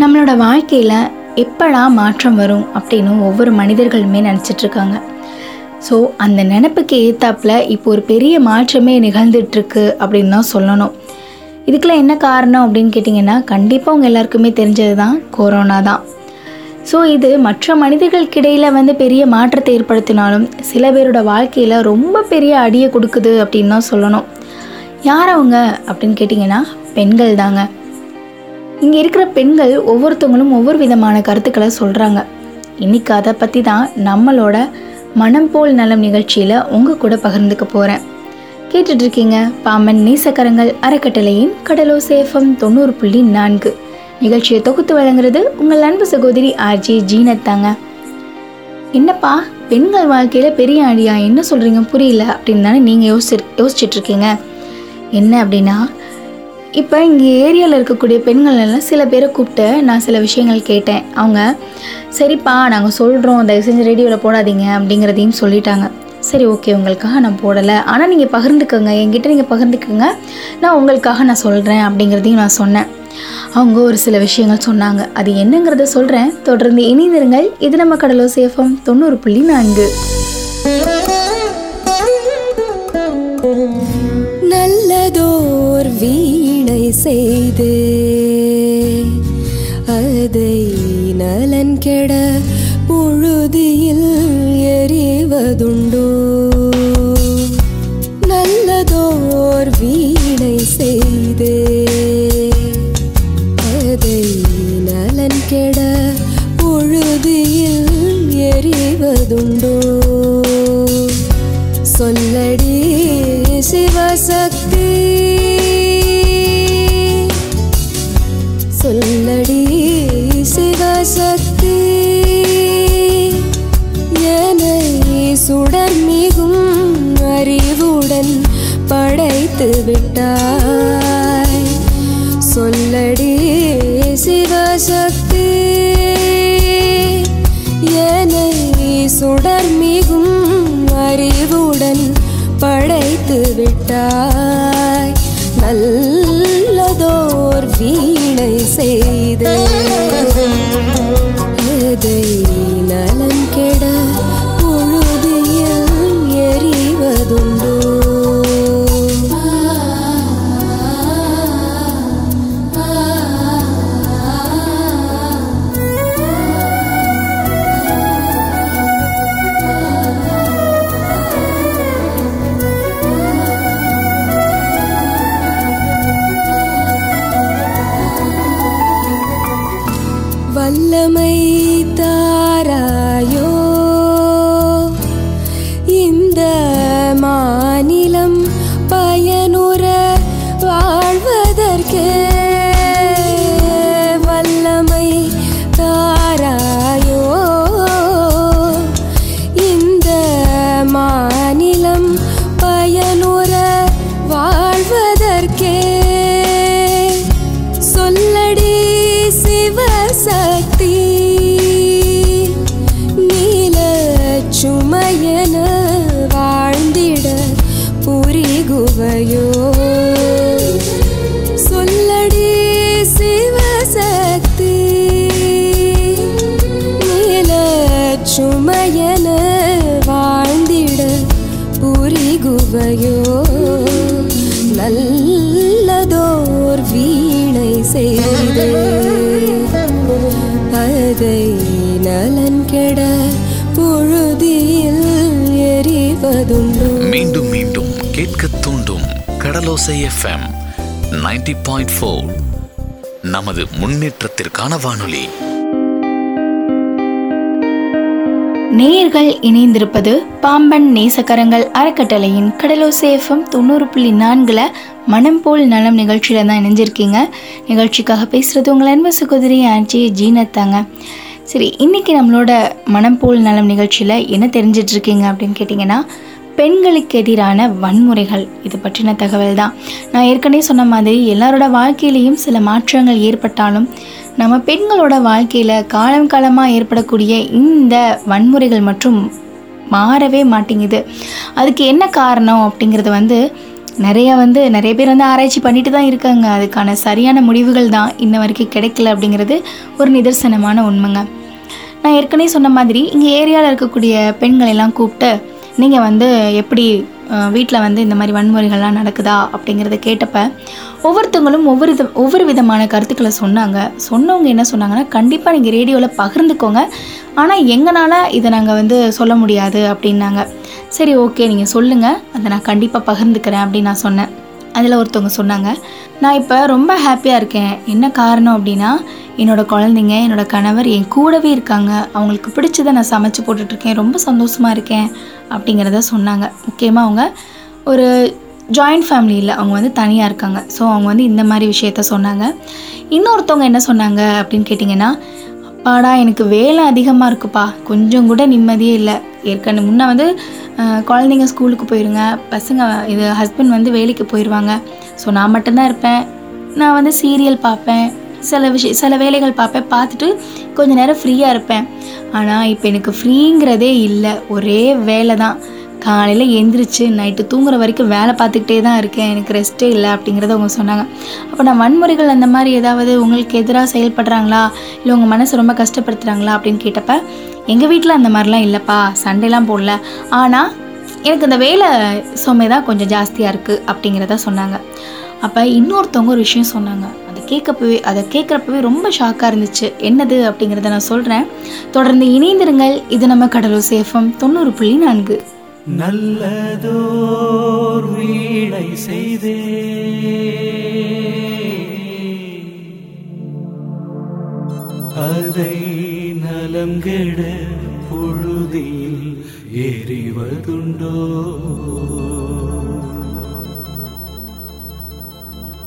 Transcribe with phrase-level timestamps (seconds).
[0.00, 1.10] நம்மளோட வாழ்க்கையில்
[1.42, 4.96] எப்படா மாற்றம் வரும் அப்படின்னு ஒவ்வொரு மனிதர்களுமே நினச்சிட்டு இருக்காங்க.
[5.86, 10.92] ஸோ அந்த நினப்புக்கு ஏற்றாப்பில் இப்போ ஒரு பெரிய மாற்றமே நிகழ்ந்துட்டுருக்கு அப்படின்னு தான் சொல்லணும்.
[11.68, 16.02] இதுக்கெலாம் என்ன காரணம் அப்படின்னு கேட்டிங்கன்னா கண்டிப்பாக உங்கள் எல்லாருக்குமே தெரிஞ்சது தான் கொரோனா தான்.
[16.90, 23.34] ஸோ இது மற்ற மனிதர்களுக்கிடையில் வந்து பெரிய மாற்றத்தை ஏற்படுத்தினாலும் சில பேரோட வாழ்க்கையில் ரொம்ப பெரிய அடியை கொடுக்குது
[23.46, 24.28] அப்படின்னு தான் சொல்லணும்.
[25.10, 25.56] யார் அவங்க
[25.88, 26.62] அப்படின்னு கேட்டிங்கன்னா
[26.98, 27.62] பெண்கள் தாங்க.
[28.80, 32.24] இங்கே இருக்கிற பெண்கள் ஒவ்வொருத்தவங்களும் ஒவ்வொரு விதமான கருத்துக்களை சொல்கிறாங்க
[32.78, 34.68] இன்னைக்கு அதை பற்றி தான் நம்மளோட
[35.14, 38.00] மனம் போல் நலம் நிகழ்ச்சியில் உங்கள் கூட பகிர்ந்துக்க போகிறேன்
[38.72, 43.76] கேட்டுட்ருக்கீங்க பாமன் நேசக்கரங்கள் அறக்கட்டளையின் கடலோ சேஃபம் தொண்ணூறு புள்ளி நான்கு.
[44.20, 47.74] நிகழ்ச்சியை தொகுத்து வழங்குறது உங்கள் அன்பு சகோதரி ஆர்ஜி ஜீனத் தாங்க.
[48.92, 51.16] என்னப்பா பெண்கள் வாழ்க்கையில் பெரிய அடியா?
[51.16, 54.38] என்ன சொல்கிறீங்க புரியல அப்படின்னு தானே நீங்கள் யோசிச்சு யோசிச்சுட்ருக்கீங்க
[55.10, 55.88] என்ன அப்படின்னா
[56.80, 61.04] இப்போ இங்கே ஏரியாவில் இருக்கக்கூடிய பெண்கள் எல்லாம் சில பேரை கூப்பிட்டு நான் சில விஷயங்கள் கேட்டேன்.
[61.20, 61.40] அவங்க
[62.18, 65.86] சரிப்பா நாங்கள் சொல்கிறோம் தயவு செஞ்சு ரேடியோவில் போடாதீங்க அப்படிங்கிறதையும் சொல்லிட்டாங்க.
[66.28, 67.76] சரி ஓகே உங்களுக்காக நான் போடலை.
[67.92, 68.92] ஆனால் நீங்கள் பகிர்ந்துக்கோங்க.
[69.02, 70.06] என்கிட்ட நீங்கள் பகிர்ந்துக்கோங்க.
[70.62, 72.90] நான் உங்களுக்காக நான் சொல்கிறேன் அப்படிங்கிறதையும் நான் சொன்னேன்.
[73.58, 75.02] அவங்க ஒரு சில விஷயங்கள் சொன்னாங்க.
[75.20, 77.48] அது என்னங்கிறத சொல்கிறேன் தொடர்ந்து இணைந்திருங்கள்.
[77.68, 79.88] இது நம்ம கடலோ சேஃபம் தொண்ணூறு புள்ளி நான்கு.
[86.92, 87.70] செய்து
[180.66, 181.65] வல்லமை.
[249.56, 250.42] கடலோசை எஃப்எம்
[251.10, 252.40] 90.4 பாயிண்ட்
[253.22, 255.28] நமது முன்னேற்றத்திற்கான வானொலி.
[258.70, 264.70] நேயர்கள் இணைந்திருப்பது பாம்பன் நேசக்கரங்கள் அறக்கட்டளையின் கடலோசை எஃப் எம் தொண்ணூறு புள்ளி நான்கில்
[265.06, 267.28] மனம் போல் நலம் நிகழ்ச்சியில் தான் இணைஞ்சிருக்கீங்க.
[267.66, 270.86] நிகழ்ச்சிக்காக பேசுகிறது உங்கள் அன்பு சகோதரி ஆட்சி ஜீனத்தாங்க.
[271.42, 276.06] சரி இன்னைக்கு நம்மளோட மனம் போல் நலம் நிகழ்ச்சியில் என்ன தெரிஞ்சிட்டு இருக்கீங்க அப்படின்னு கேட்டிங்கன்னா
[276.58, 278.44] பெண்களுக்கு எதிரான வன்முறைகள்.
[278.66, 279.74] இது பற்றின தகவல் தான்
[280.12, 283.88] நான் ஏற்கனவே சொன்ன மாதிரி எல்லாரோட வாழ்க்கையிலையும் சில மாற்றங்கள் ஏற்பட்டாலும்
[284.40, 287.94] நம்ம பெண்களோட வாழ்க்கையில் காலம் காலமாக ஏற்படக்கூடிய இந்த
[288.32, 289.18] வன்முறைகள் மற்றும்
[289.94, 291.00] மாறவே மாட்டேங்குது.
[291.60, 293.38] அதுக்கு என்ன காரணம் அப்படிங்கிறது வந்து
[294.06, 296.46] நிறைய வந்து நிறைய பேர் வந்து ஆராய்ச்சி பண்ணிட்டு தான் இருக்காங்க.
[296.56, 299.56] அதுக்கான சரியான முடிவுகள் தான் இன்ன வரைக்கும் கிடைக்கல அப்படிங்கிறது
[299.98, 301.20] ஒரு நிதர்சனமான உண்மைங்க.
[302.02, 305.30] நான் ஏற்கனவே சொன்ன மாதிரி இங்கே ஏரியாவில் இருக்கக்கூடிய பெண்களை எல்லாம் கூப்பிட்டு
[305.82, 306.28] நீங்கள் வந்து
[306.60, 306.84] எப்படி
[307.54, 310.42] வீட்டில் வந்து இந்த மாதிரி வன்முறைகள்லாம் நடக்குதா அப்படிங்கிறத கேட்டப்ப
[311.06, 311.92] ஒவ்வொருத்தவங்களும் ஒவ்வொரு
[312.22, 313.78] ஒவ்வொரு விதமான கருத்துக்களை சொன்னாங்க.
[314.08, 316.82] சொன்னவங்க என்ன சொன்னாங்கன்னா கண்டிப்பாக நீங்கள் ரேடியோவில் பகிர்ந்துக்கோங்க.
[317.42, 320.42] ஆனால் எங்களால் இதை நாங்கள் வந்து சொல்ல முடியாது அப்படின்னாங்க.
[320.96, 324.32] சரி ஓகே நீங்கள் சொல்லுங்கள் அதை நான் கண்டிப்பாக பகிர்ந்துக்கிறேன் அப்படின்னு நான் சொன்னேன்.
[324.78, 325.68] அதில் ஒருத்தவங்க சொன்னாங்க
[326.22, 327.72] நான் இப்போ ரொம்ப ஹாப்பியாக இருக்கேன்.
[327.92, 328.90] என்ன காரணம் அப்படின்னா
[329.42, 331.92] என்னோடய குழந்தைங்க என்னோடய கணவர் என் கூடவே இருக்காங்க.
[332.16, 333.96] அவங்களுக்கு பிடிச்சதை நான் சமைச்சு போட்டுட்ருக்கேன்.
[334.00, 335.08] ரொம்ப சந்தோஷமாக இருக்கேன்
[335.54, 336.46] அப்படிங்கிறத சொன்னாங்க.
[336.66, 337.24] முக்கியமாக அவங்க
[337.92, 338.06] ஒரு
[338.76, 340.60] ஜாயிண்ட் ஃபேமிலியில் அவங்க வந்து தனியாக இருக்காங்க.
[340.76, 342.44] ஸோ அவங்க வந்து இந்த மாதிரி விஷயத்த சொன்னாங்க.
[343.16, 345.10] இன்னொருத்தவங்க என்ன சொன்னாங்க அப்படின்னு கேட்டிங்கன்னா
[345.70, 347.64] அப்பாடா எனக்கு வேலை அதிகமாக இருக்குப்பா.
[347.90, 349.16] கொஞ்சம் கூட நிம்மதியே இல்லை.
[349.50, 350.26] ஏற்கனவே முன்னே வந்து
[351.10, 352.22] குழந்தைங்க ஸ்கூலுக்கு போயிருங்க.
[352.54, 354.72] பசங்க இது ஹஸ்பண்ட் வந்து வேலைக்கு போயிடுவாங்க
[355.22, 356.22] ஸோ நான் மட்டும்தான் இருப்பேன்.
[356.80, 358.06] நான் வந்து சீரியல் பார்ப்பேன்.
[358.50, 360.28] சில விஷய சில வேலைகள் பார்ப்பேன் பார்த்துட்டு
[360.76, 361.86] கொஞ்ச நேரம் ஃப்ரீயாக இருப்பேன்.
[362.38, 364.34] ஆனால் இப்போ எனக்கு ஃப்ரீங்கிறதே இல்லை.
[364.56, 365.58] ஒரே வேலை தான்.
[366.04, 369.30] காலையில் எந்திரிச்சு நைட்டு தூங்குற வரைக்கும் வேலை பார்த்துக்கிட்டே தான் இருக்கேன்.
[369.34, 371.04] எனக்கு ரெஸ்ட்டே இல்லை அப்படிங்கிறத அவங்க சொன்னாங்க.
[371.50, 374.62] அப்போ நான் வன்முறைகள் அந்த மாதிரி ஏதாவது உங்களுக்கு எதிராக செயல்படுறாங்களா?
[375.00, 377.14] இல்லை உங்கள் மனசு ரொம்ப கஷ்டப்படுத்துகிறாங்களா அப்படின்னு கேட்டப்ப
[377.74, 378.98] எங்கள் வீட்டில் அந்த மாதிரிலாம் இல்லைப்பா.
[379.24, 379.94] சண்டைலாம் போடல.
[380.40, 380.70] ஆனால்
[381.28, 381.88] எனக்கு இந்த வேலை
[382.44, 384.78] சுமை தான் கொஞ்சம் ஜாஸ்தியாக இருக்குது அப்படிங்கிறத சொன்னாங்க.
[385.46, 387.06] அப்போ இன்னொருத்தவங்க ஒரு விஷயம் சொன்னாங்க.
[387.48, 389.80] கேட்கப்பவே அதை கேட்குறப்பவே ரொம்ப ஷாக்காக இருந்துச்சு.
[389.80, 391.44] என்னது அப்படிங்கிறத நான் சொல்கிறேன்
[391.90, 393.02] தொடர்ந்து இணைந்திருங்கள்.
[393.08, 395.42] இது நம்ம கடலூர் சேஃபம் தொண்ணூறு புள்ளி நான்கு.
[395.96, 399.56] நல்லதோர் வீடை செய்தே.
[405.16, 405.76] அதை
[406.44, 407.42] நலம் கெட
[408.10, 409.44] பொழுதில்
[409.76, 411.14] எறிவதுண்டோ?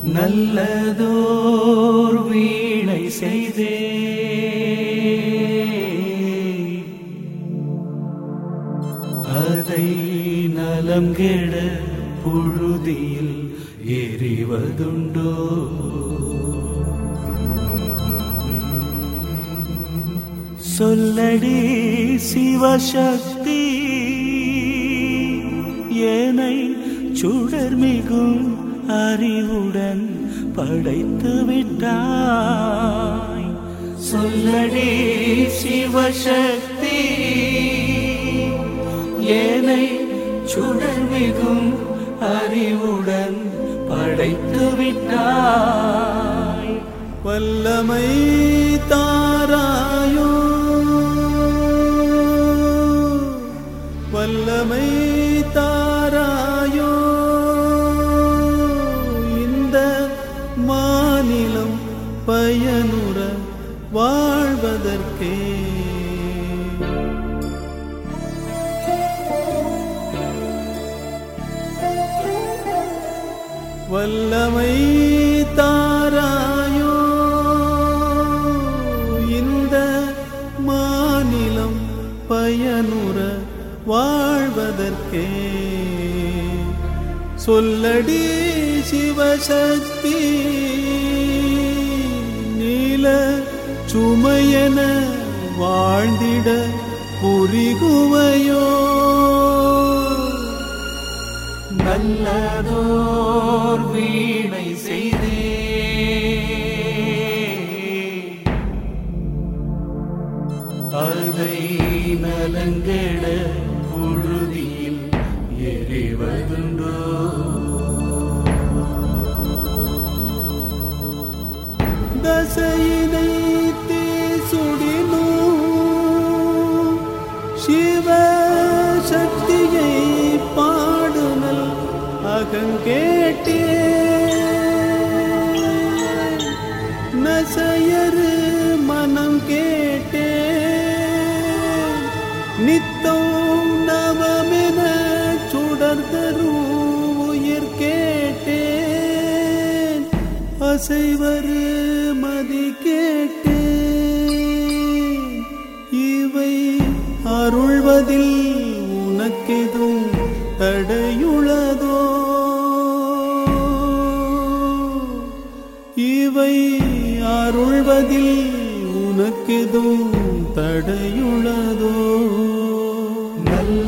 [0.04, 1.01] நல்லதோர்
[2.28, 3.75] வீணை செய்தே.
[9.25, 9.86] அதை
[10.54, 11.54] நலம் கெட
[12.24, 13.36] புழுதியில்
[14.00, 15.34] எறிவதுண்டோ
[20.78, 21.60] சொல்லடி
[22.19, 23.62] சிவசக்தி
[26.12, 26.56] ஏனை
[27.22, 28.42] சுடர்மிகும்
[28.89, 33.45] அறிவுடன் படைத்து விட்டாய்.
[34.12, 34.89] சொல்லடி
[35.59, 37.01] சிவசக்தி
[39.19, 40.07] ஏனை
[40.45, 41.74] சுடர்மிகும்
[42.19, 43.51] அறிவுடன்
[43.89, 46.81] படைத்து விட்டாய்.
[47.24, 48.07] வல்லமை
[48.89, 49.88] தாரா
[85.12, 85.28] வாழ்வதற்கே
[87.46, 88.24] சொல்லடி
[88.90, 90.20] சிவசக்தி
[92.58, 93.06] நீல
[93.92, 94.80] சுமையன
[95.60, 96.48] வாழ்ந்திட
[97.22, 98.68] புரிகுவையோ?
[101.84, 105.36] நல்லதோர் வீணை செய்தே.
[110.92, 111.58] அதை
[112.24, 113.09] நலங்கட
[142.79, 144.79] நித்தம் நவமென
[145.51, 146.67] சுடர்தரும்
[147.27, 148.59] உயிர் கேட்டேன்.
[150.59, 151.63] அசைவரு
[152.19, 154.36] மதி கேட்டேன்.
[155.91, 156.77] இவை
[157.24, 158.38] அருள்வதில்
[159.09, 160.05] உனக்கெதும்
[160.59, 162.03] தடையுளதோ?
[165.95, 166.53] இவை
[167.24, 168.48] அருள்வதில்
[169.07, 170.07] உனக்கெதும்
[170.55, 171.93] தடையுளதோ?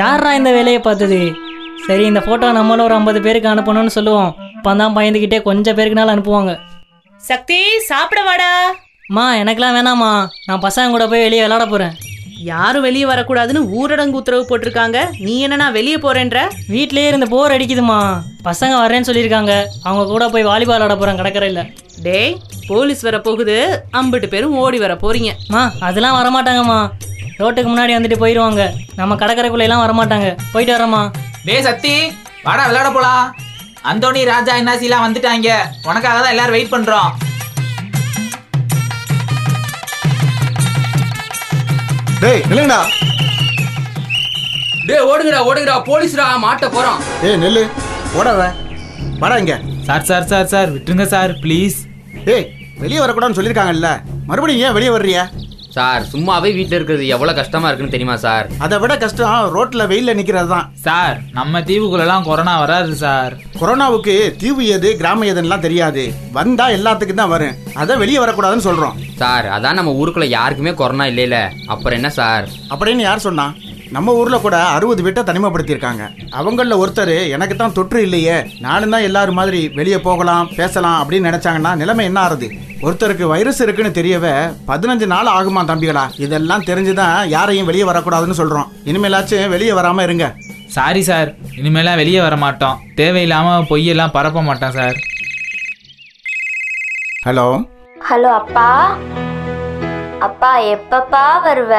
[0.00, 1.18] யாரா இந்த வேலையை பார்த்தது?
[1.86, 4.30] சரி இந்த ஃபோட்டோ நம்மளும் ஒரு ஐம்பது பேருக்கு அனுப்பணும்னு சொல்லுவோம்.
[4.56, 6.52] அப்போ தான் பயந்துக்கிட்டே கொஞ்சம் பேருக்குனாலும் அனுப்புவாங்க.
[7.30, 7.58] சக்தி
[7.90, 8.50] சாப்பிட வாடா.
[9.08, 10.10] அம்மா எனக்கெல்லாம் வேணாம்மா.
[10.48, 11.96] நான் பசங்க கூட போய் வெளியே விளையாட போகிறேன்
[12.50, 14.98] யாரும் வெளியே வரக்கூடாதுன்னு ஊரடங்கு உத்தரவு போட்டிருக்காங்க.
[15.24, 16.40] நீ என்னன்னா வெளியே போறேன்ற?
[16.74, 17.98] வீட்லயே இருந்து போர் அடிக்குதுமா.
[18.48, 19.54] பசங்க வரேன்னு சொல்லியிருக்காங்க.
[19.86, 21.64] அவங்க கூட போய் வாலிபால் விளையாட போகிறேன் கடற்கரையில்.
[22.06, 22.36] டேய்
[22.70, 23.58] போலீஸ் வர போகுது.
[23.98, 25.32] அம்பிட்டு பேரும் ஓடி வர போறீங்க.
[25.54, 26.80] மா அதெல்லாம் வரமாட்டாங்கம்மா.
[27.40, 28.62] ரோட்டுக்கு முன்னாடி வந்துட்டு போயிடுவாங்க
[29.00, 30.28] நம்ம கடற்கரைக்குள்ள எல்லாம் வரமாட்டாங்க.
[30.52, 31.02] போயிட்டு வரேம்மா
[31.46, 31.92] டேய் சக்தி
[32.46, 33.24] வாடா விளையாட போலாம்.
[33.90, 35.48] அந்தோனி ராஜா என்னாசிலாம் வந்துட்டாங்க.
[35.88, 37.10] உனக்காக தான் எல்லாரும் வெயிட் பண்றோம்.
[42.22, 42.80] டேய் நில்லுங்கடா.
[44.88, 45.76] டேய் ஓடுங்கடா ஓடுங்கடா.
[45.90, 47.00] போலீஸ்டா மாட்ட போறோம்.
[47.22, 47.64] டேய் நெல்லு.
[48.18, 48.44] ஓடாத
[49.22, 49.56] வாடா இங்க.
[49.88, 51.78] சார் சார் சார் சார் விட்டுருங்க சார் ப்ளீஸ்.
[52.28, 52.46] டேய்
[52.82, 53.90] வெளியே வரக்கூடாதுன்னு சொல்லியிருக்காங்கல்ல.
[54.30, 55.20] மறுபடியும் ஏன் வெளியே வர்றிய
[55.70, 58.46] சார் சும்மாவே வீட்ல இருக்கிறது எவ்வளவு கஷ்டமா இருக்குன்னு தெரியுமா சார்?
[58.58, 60.70] அதை விட கஷ்டம் ரோட்ல வெயில்ல நிக்கிறது தான்.
[60.74, 63.36] சார் நம்ம தீவுக்குள்ளெல்லாம் கொரோனா வராது சார்.
[63.60, 66.12] கொரோனாவுக்கு தீவு எது கிராமம் எதுன்னெலாம் தெரியாது.
[66.32, 67.54] வந்தா எல்லாத்துக்கும் தான் வரும்.
[67.74, 68.96] அதை வெளியே வரக்கூடாதுன்னு சொல்றோம்.
[69.16, 72.48] சார் அதான் நம்ம ஊருக்குள்ள யாருக்குமே கொரோனா இல்லைல அப்புறம் என்ன சார்?
[72.70, 73.52] அப்படின்னு யார் சொன்னா?
[73.96, 76.02] நம்ம ஊர்ல கூட அறுபது வீட்டை தனிமைப்படுத்தியிருக்காங்க.
[76.38, 81.72] அவங்கள ஒருத்தர் எனக்கு தான் தொற்று இல்லையே நானும் தான் எல்லாரும் மாதிரி வெளியே போகலாம் பேசலாம் அப்படின்னு நினைச்சாங்கன்னா
[81.76, 82.48] நிலைமை என்ன ஆறுது?
[82.82, 84.34] ஒருத்தருக்கு வைரஸ் இருக்குன்னு தெரியவே
[84.66, 86.04] பதினஞ்சு நாள் ஆகுமா தம்பிகளா?
[86.16, 88.68] இதெல்லாம் தெரிஞ்சுதான் யாரையும் வெளியே வரக்கூடாதுன்னு சொல்றோம்.
[88.84, 90.26] இனிமேலாச்சும் வெளியே வராம இருங்க.
[90.76, 94.98] சாரி சார் இனிமேலாம் வெளியே வர மாட்டோம் தேவையில்லாம பொய்யெல்லாம் பரப்ப மாட்டோம் சார்
[97.26, 97.46] ஹலோ?
[98.10, 98.66] ஹலோ அப்பா.
[100.20, 101.72] அப்பா எப்பப்பா வருவ?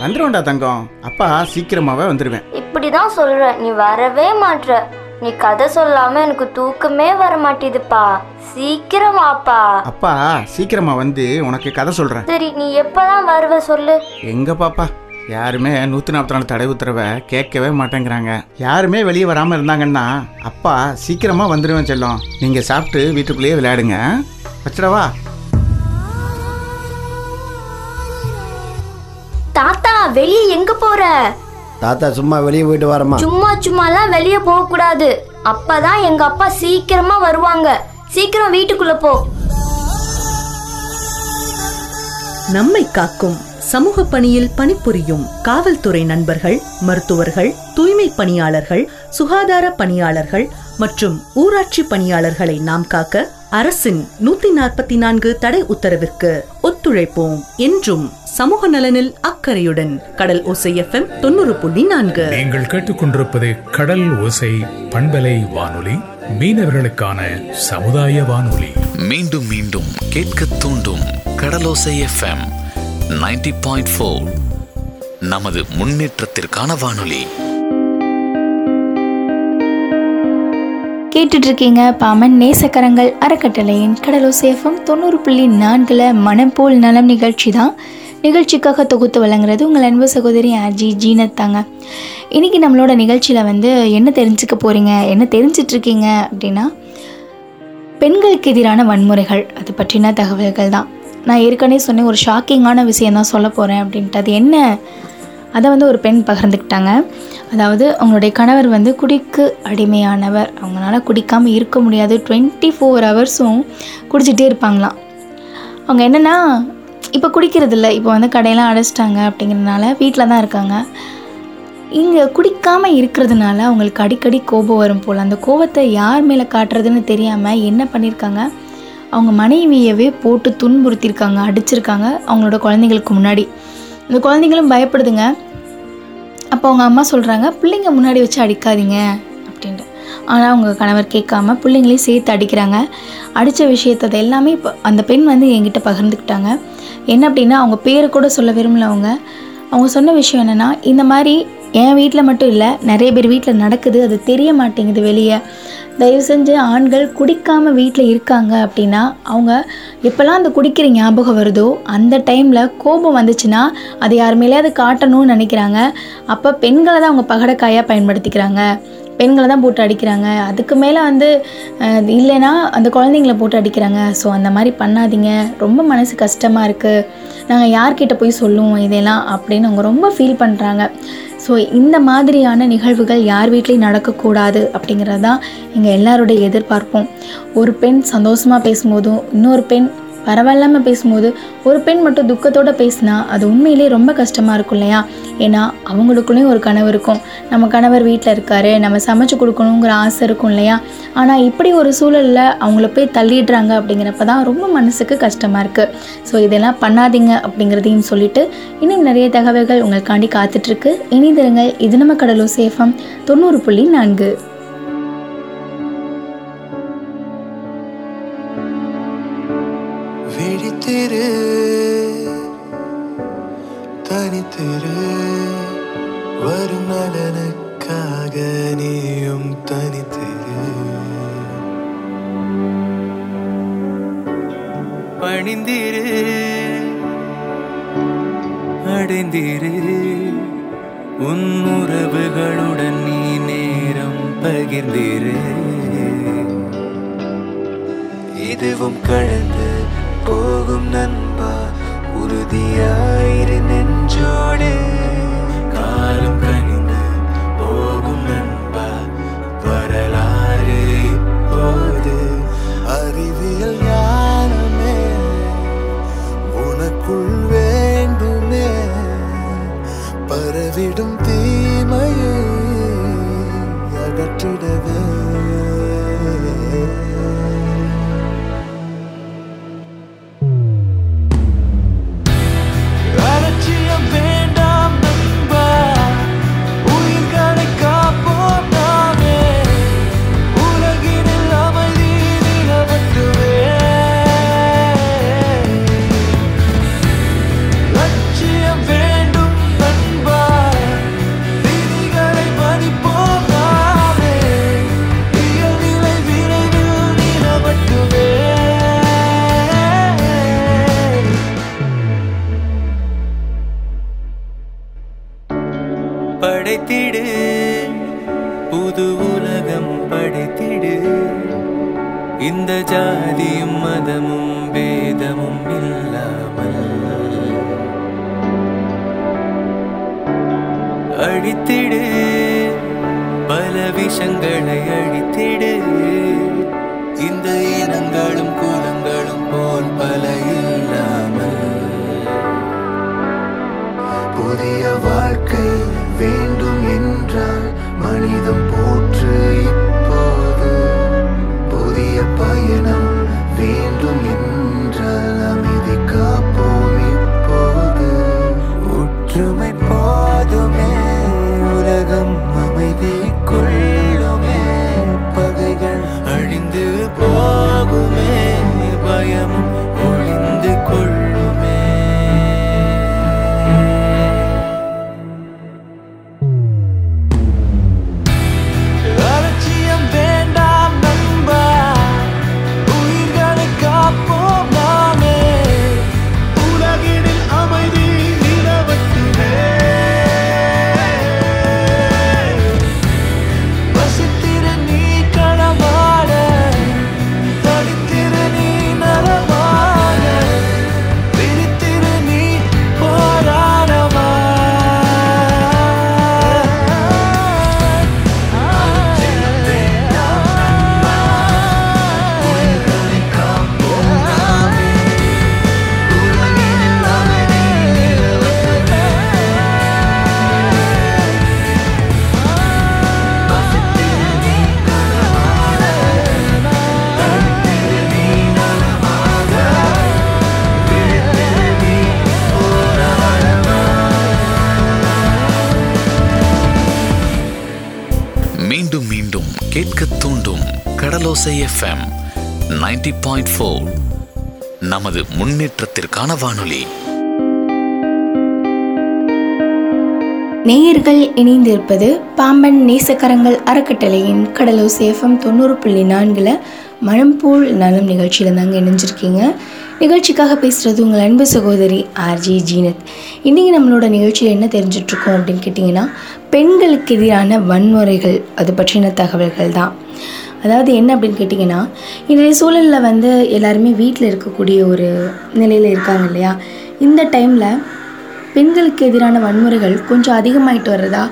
[0.00, 0.90] வந்துருவேன்டா தங்கம்.
[1.02, 2.44] அப்பா சீக்கிரமாவே வந்துருவேன்.
[2.60, 3.56] இப்படிதான் சொல்ற.
[3.56, 4.78] நீ வரவே மாட்ற.
[5.20, 9.58] நீ கதை சொல்லாம எனக்கு தூக்கமே வர மாட்டேதுப்பா சீக்கிரம் வாப்பா
[9.90, 12.26] அப்பா சீக்கிரமா வந்து உனக்கு கதை சொல்றேன்.
[12.26, 14.00] சரி நீ எப்பதான் வருவ சொல்லு.
[14.22, 14.86] எங்க பாப்பா?
[15.28, 18.44] யாருமே நூத்தி நாற்பத்தி நாலு தடை உத்தரவை கேட்கவே மாட்டேங்கிறாங்க.
[18.58, 22.18] யாருமே வெளியே வராம இருந்தாங்கன்னா அப்பா சீக்கிரமா வந்துடுவேன் செல்லம்.
[22.40, 23.98] நீங்க சாப்பிட்டு வீட்டுக்குள்ளேயே விளையாடுங்க.
[24.64, 25.04] வச்சிடவா?
[29.60, 31.02] தாத்தா வெளியே எங்க போற?
[31.80, 35.08] தாத்தா சும்மா வெளியே போயிட்டு வரமா சும்மா சும்மாலாம் வெளியே போக கூடாது
[35.44, 37.68] அப்பதான் எங்க அப்பா சீக்கிரமா வருவாங்க.
[38.08, 39.12] சீக்கிரம் வீட்டுக்குள்ள போ.
[42.52, 50.46] நம்மை காக்கும் சமூக பணியில் பணிபுரியும் காவல்துறை நண்பர்கள் மருத்துவர்கள் தூய்மை பணியாளர்கள் சுகாதார பணியாளர்கள்
[50.78, 53.14] மற்றும் ஊராட்சி பணியாளர்களை நாம் காக்க
[53.50, 61.54] அரசின் நூத்தி நாற்பத்தி நான்கு தடை உத்தரவிற்கு ஒத்துழைப்போம் என்றும் சமூக நலனில் அக்கறையுடன் கடல் ஓசை எஃப்எம் தொண்ணூறு
[61.54, 62.28] புள்ளி நான்கு.
[62.28, 64.48] நீங்கள் கேட்டுக்கொண்டிருப்பது கடல் ஓசை
[64.90, 65.96] பண்பலை வானொலி
[66.38, 68.72] மீனவர்களுக்கான சமுதாய வானொலி.
[68.96, 71.04] மீண்டும் மீண்டும் கேட்க தூண்டும்
[71.36, 72.44] கடலோசை எஃப்எம்
[73.08, 74.22] 90.4 பாயிண்ட் ஃபோர்
[75.20, 77.26] நமது முன்னேற்றத்திற்கான வானொலி.
[81.12, 87.72] கேட்டுட்டு இருக்கீங்க பாமன் நேசக்கரங்கள் அறக்கட்டளையின் கடலோசேஃபம் தொண்ணூறு புள்ளி நான்கில் மனம் போல் நலம் நிகழ்ச்சி தான்
[88.22, 91.60] நிகழ்ச்சிக்காக தொகுத்து வழங்குறது உங்கள் அன்பு சகோதரி ஆர்ஜி ஜீனத் தாங்க
[92.30, 96.64] இன்றைக்கி நம்மளோட நிகழ்ச்சியில் வந்து என்ன தெரிஞ்சுக்க போகிறீங்க என்ன தெரிஞ்சிட்டு இருக்கீங்க அப்படின்னா
[97.98, 100.88] பெண்களுக்கு எதிரான வன்முறைகள் அது பற்றின தகவல்கள் தான்
[101.24, 104.16] நான் ஏற்கனவே சொன்னேன் ஒரு ஷாக்கிங்கான விஷயம் தான் சொல்ல போகிறேன் அப்படின்ட்டு.
[104.16, 104.54] அது என்ன
[105.56, 106.90] அதை வந்து ஒரு பெண் பகிர்ந்துக்கிட்டாங்க.
[107.52, 110.50] அதாவது அவங்களுடைய கணவர் வந்து குடிக்கு அடிமையானவர்.
[110.62, 112.16] அவங்களால குடிக்காமல் இருக்க முடியாது.
[112.26, 113.62] டுவெண்ட்டி ஃபோர் ஹவர்ஸும்
[114.12, 114.98] குடிச்சிட்டே இருப்பாங்களாம்.
[115.86, 116.36] அவங்க என்னென்னா
[117.16, 120.74] இப்போ குடிக்கிறதில்ல இப்போ வந்து கடையெல்லாம் அடைச்சிட்டாங்க அப்படிங்கிறதுனால வீட்டில் தான் இருக்காங்க.
[122.00, 125.22] இங்கே குடிக்காமல் இருக்கிறதுனால அவங்களுக்கு அடிக்கடி கோபம் வரும் போல்.
[125.24, 128.42] அந்த கோபத்தை யார் மேலே காட்டுறதுன்னு தெரியாமல் என்ன பண்ணியிருக்காங்க
[129.14, 132.08] அவங்க மனைவியவே போட்டு துன்புறுத்தியிருக்காங்க அடிச்சிருக்காங்க.
[132.28, 133.44] அவங்களோட குழந்தைங்களுக்கு முன்னாடி.
[134.10, 135.36] இந்த குழந்தைங்களும் பயப்படுதுங்க.
[136.48, 138.96] அப்போ அவங்க அம்மா சொல்கிறாங்க பிள்ளைங்க முன்னாடி வச்சு அடிக்காதீங்க.
[139.48, 139.84] அப்படின்ட்டு.
[140.26, 142.88] ஆனால் அவங்க கணவர் கேட்காம பிள்ளைங்களையும் சேர்த்து அடிக்கிறாங்க.
[143.32, 146.60] அடித்த விஷயத்தை எல்லாமே இப்போ அந்த பெண் வந்து என்கிட்ட பகிர்ந்துக்கிட்டாங்க.
[147.06, 149.18] என்ன அப்படின்னா அவங்க பேரை கூட சொல்ல விரும்பல அவங்க.
[149.70, 151.46] அவங்க சொன்ன விஷயம் என்னென்னா இந்த மாதிரி
[151.78, 155.36] என் வீட்டில் மட்டும் இல்லை நிறைய பேர் வீட்டில் நடக்குது அது தெரிய மாட்டேங்குது வெளியே.
[156.00, 159.52] தயவு செஞ்சு ஆண்கள் குடிக்காமல் வீட்டில் இருக்காங்க அப்படின்னா அவங்க
[160.08, 163.62] எப்போல்லாம் அந்த குடிக்கிற ஞாபகம் வருதோ அந்த டைமில் கோபம் வந்துச்சுன்னா
[164.04, 165.78] அது யாருமேலேயாவது காட்டணும்னு நினைக்கிறாங்க.
[166.34, 168.62] அப்போ பெண்களை தான் அவங்க பகடக்காயாக பயன்படுத்திக்கிறாங்க.
[169.20, 170.28] பெண்களை தான் போட்டு அடிக்கிறாங்க.
[170.50, 171.26] அதுக்கு மேலே வந்து
[172.18, 174.02] இல்லைன்னா அந்த குழந்தைங்கள போட்டு அடிக்கிறாங்க.
[174.20, 175.32] ஸோ அந்த மாதிரி பண்ணாதீங்க.
[175.64, 177.06] ரொம்ப மனசு கஷ்டமாக இருக்குது
[177.50, 180.84] நாங்கள் யார்கிட்ட போய் சொல்லுவோம் இதெல்லாம் அப்படின்னு அவங்க ரொம்ப ஃபீல் பண்ணுறாங்க
[181.46, 185.40] ஸோ இந்த மாதிரியான நிகழ்வுகள் யார் வீட்லேயும் நடக்கக்கூடாது அப்படிங்கிறது தான்
[185.74, 187.08] எங்கள் எல்லாருடைய எதிர்பார்ப்பும்.
[187.54, 189.90] ஒரு பெண் சந்தோஷமாக பேசும்போதும் இன்னொரு பெண்
[190.26, 191.28] பரவாயில்லாமல் பேசும்போது
[191.68, 195.00] ஒரு பெண் மட்டும் துக்கத்தோடு பேசினா அது உண்மையிலே ரொம்ப கஷ்டமாக இருக்கும் இல்லையா?
[195.44, 197.20] ஏன்னா அவங்களுக்குள்ளேயும் ஒரு கனவு இருக்கும்.
[197.52, 200.76] நம்ம கணவர் வீட்டில் இருக்காரு நம்ம சமைச்சு கொடுக்கணுங்கிற ஆசை இருக்கும் இல்லையா?
[201.20, 205.92] ஆனால் இப்படி ஒரு சூழலில் அவங்கள போய் தள்ளிடுறாங்க அப்படிங்கிறப்ப தான் ரொம்ப மனசுக்கு கஷ்டமாக இருக்குது
[206.30, 208.44] ஸோ இதெல்லாம் பண்ணாதீங்க அப்படிங்கிறதையும் சொல்லிட்டு
[208.84, 211.72] இன்னும் நிறைய தகவல்கள் உங்களுக்காண்டி காத்துட்ருக்கு இணைந்திருங்கள்.
[211.86, 212.94] இது நம்ம கடலூர் சேஃபம்
[213.30, 214.30] தொண்ணூறு புள்ளி நான்கு.
[221.10, 222.38] தனித்திரு
[224.02, 224.98] தனித்திரு.
[226.44, 228.36] வரும் நலனுக்காக
[228.74, 230.58] நீயும் தனித்திரு.
[235.20, 236.06] பணிந்திரு
[238.86, 239.78] அடைந்திரு.
[241.18, 245.36] உன் உறவுகளுடன் நீ நேரம் பகிர்ந்திரு.
[248.50, 249.79] இதுவும் கடந்து
[250.30, 251.52] போகும் நண்பா
[252.20, 254.72] உறுதியாயிரு நெஞ்சோடு.
[255.74, 256.40] காலம்
[443.10, 443.82] 90.4 பாயிண்ட் ஃபோர்
[444.80, 446.86] நமது முன்னேற்றத்திற்கான வானொலி.
[450.64, 456.58] நேயர்கள் இணைந்திருப்பது பாம்பன் நேசக்கரங்கள் அறக்கட்டளையின் கடலூர் சேஃபம் தொண்ணூறு புள்ளி நான்கில்
[457.06, 459.54] மனம்போல் நலம் நிகழ்ச்சியில் தாங்க இணைஞ்சிருக்கீங்க.
[459.98, 463.02] நிகழ்ச்சிக்காக பேசுகிறது உங்கள் அன்பு சகோதரி ஆர்ஜி ஜீனத்.
[463.44, 466.10] இன்றைக்கி நம்மளோட நிகழ்ச்சியில் என்ன தெரிஞ்சிட்ருக்கோம் அப்படின்னு கேட்டிங்கன்னா
[466.50, 469.92] பெண்களுக்கு எதிரான வன்முறைகள் அது பற்றின தகவல்கள் தான்.
[470.64, 471.80] அதாவது என்ன அப்படின்னு கேட்டிங்கன்னா
[472.28, 475.08] இன்றைய சூழலில் வந்து எல்லாருமே வீட்டில் இருக்கக்கூடிய ஒரு
[475.54, 476.52] நிலையில் இருக்காங்க இல்லையா?
[477.00, 477.68] இந்த டைமில்
[478.54, 481.24] பெண்களுக்கு எதிரான வன்முறைகள் கொஞ்சம் அதிகமாயிட்டு வர்றதா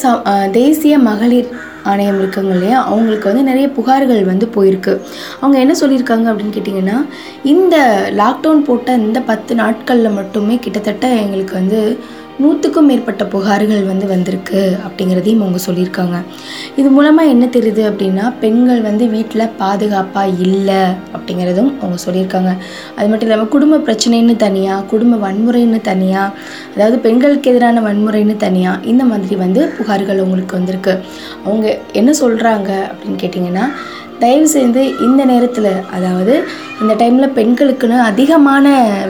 [0.00, 0.10] ச
[0.50, 1.48] தேசிய மகளிர்
[1.84, 2.78] ஆணையம் இருக்காங்க இல்லையா?
[2.82, 4.92] அவங்களுக்கு வந்து நிறைய புகார்கள் வந்து போயிருக்கு.
[5.40, 6.96] அவங்க என்ன சொல்லியிருக்காங்க அப்படின்னு கேட்டிங்கன்னா
[7.44, 7.76] இந்த
[8.20, 11.80] லாக்டவுன் போட்ட இந்த பத்து நாட்களில் மட்டுமே கிட்டத்தட்ட எங்களுக்கு வந்து
[12.42, 16.16] நூற்றுக்கும் மேற்பட்ட புகார்கள் வந்து வந்திருக்கு அப்படிங்கிறதையும் அவங்க சொல்லியிருக்காங்க.
[16.80, 20.82] இது மூலமாக என்ன தெரியுது அப்படின்னா பெண்கள் வந்து வீட்டில் பாதுகாப்பாக இல்லை
[21.16, 22.52] அப்படிங்கிறதும் அவங்க சொல்லியிருக்காங்க.
[22.98, 26.34] அது மட்டும் இல்லாமல் குடும்ப பிரச்சனைன்னு தனியாக குடும்ப வன்முறைன்னு தனியாக
[26.74, 30.94] அதாவது பெண்களுக்கு எதிரான வன்முறைன்னு தனியாக இந்த மாதிரி வந்து புகார்கள் அவங்களுக்கு வந்திருக்கு.
[31.46, 31.66] அவங்க
[32.00, 33.66] என்ன சொல்கிறாங்க அப்படின்னு கேட்டிங்கன்னா
[34.22, 36.36] தயவு செய்து இந்த நேரத்தில் அதாவது
[36.82, 38.68] இந்த டைமில் பெண்களுக்குன்னு அதிகமான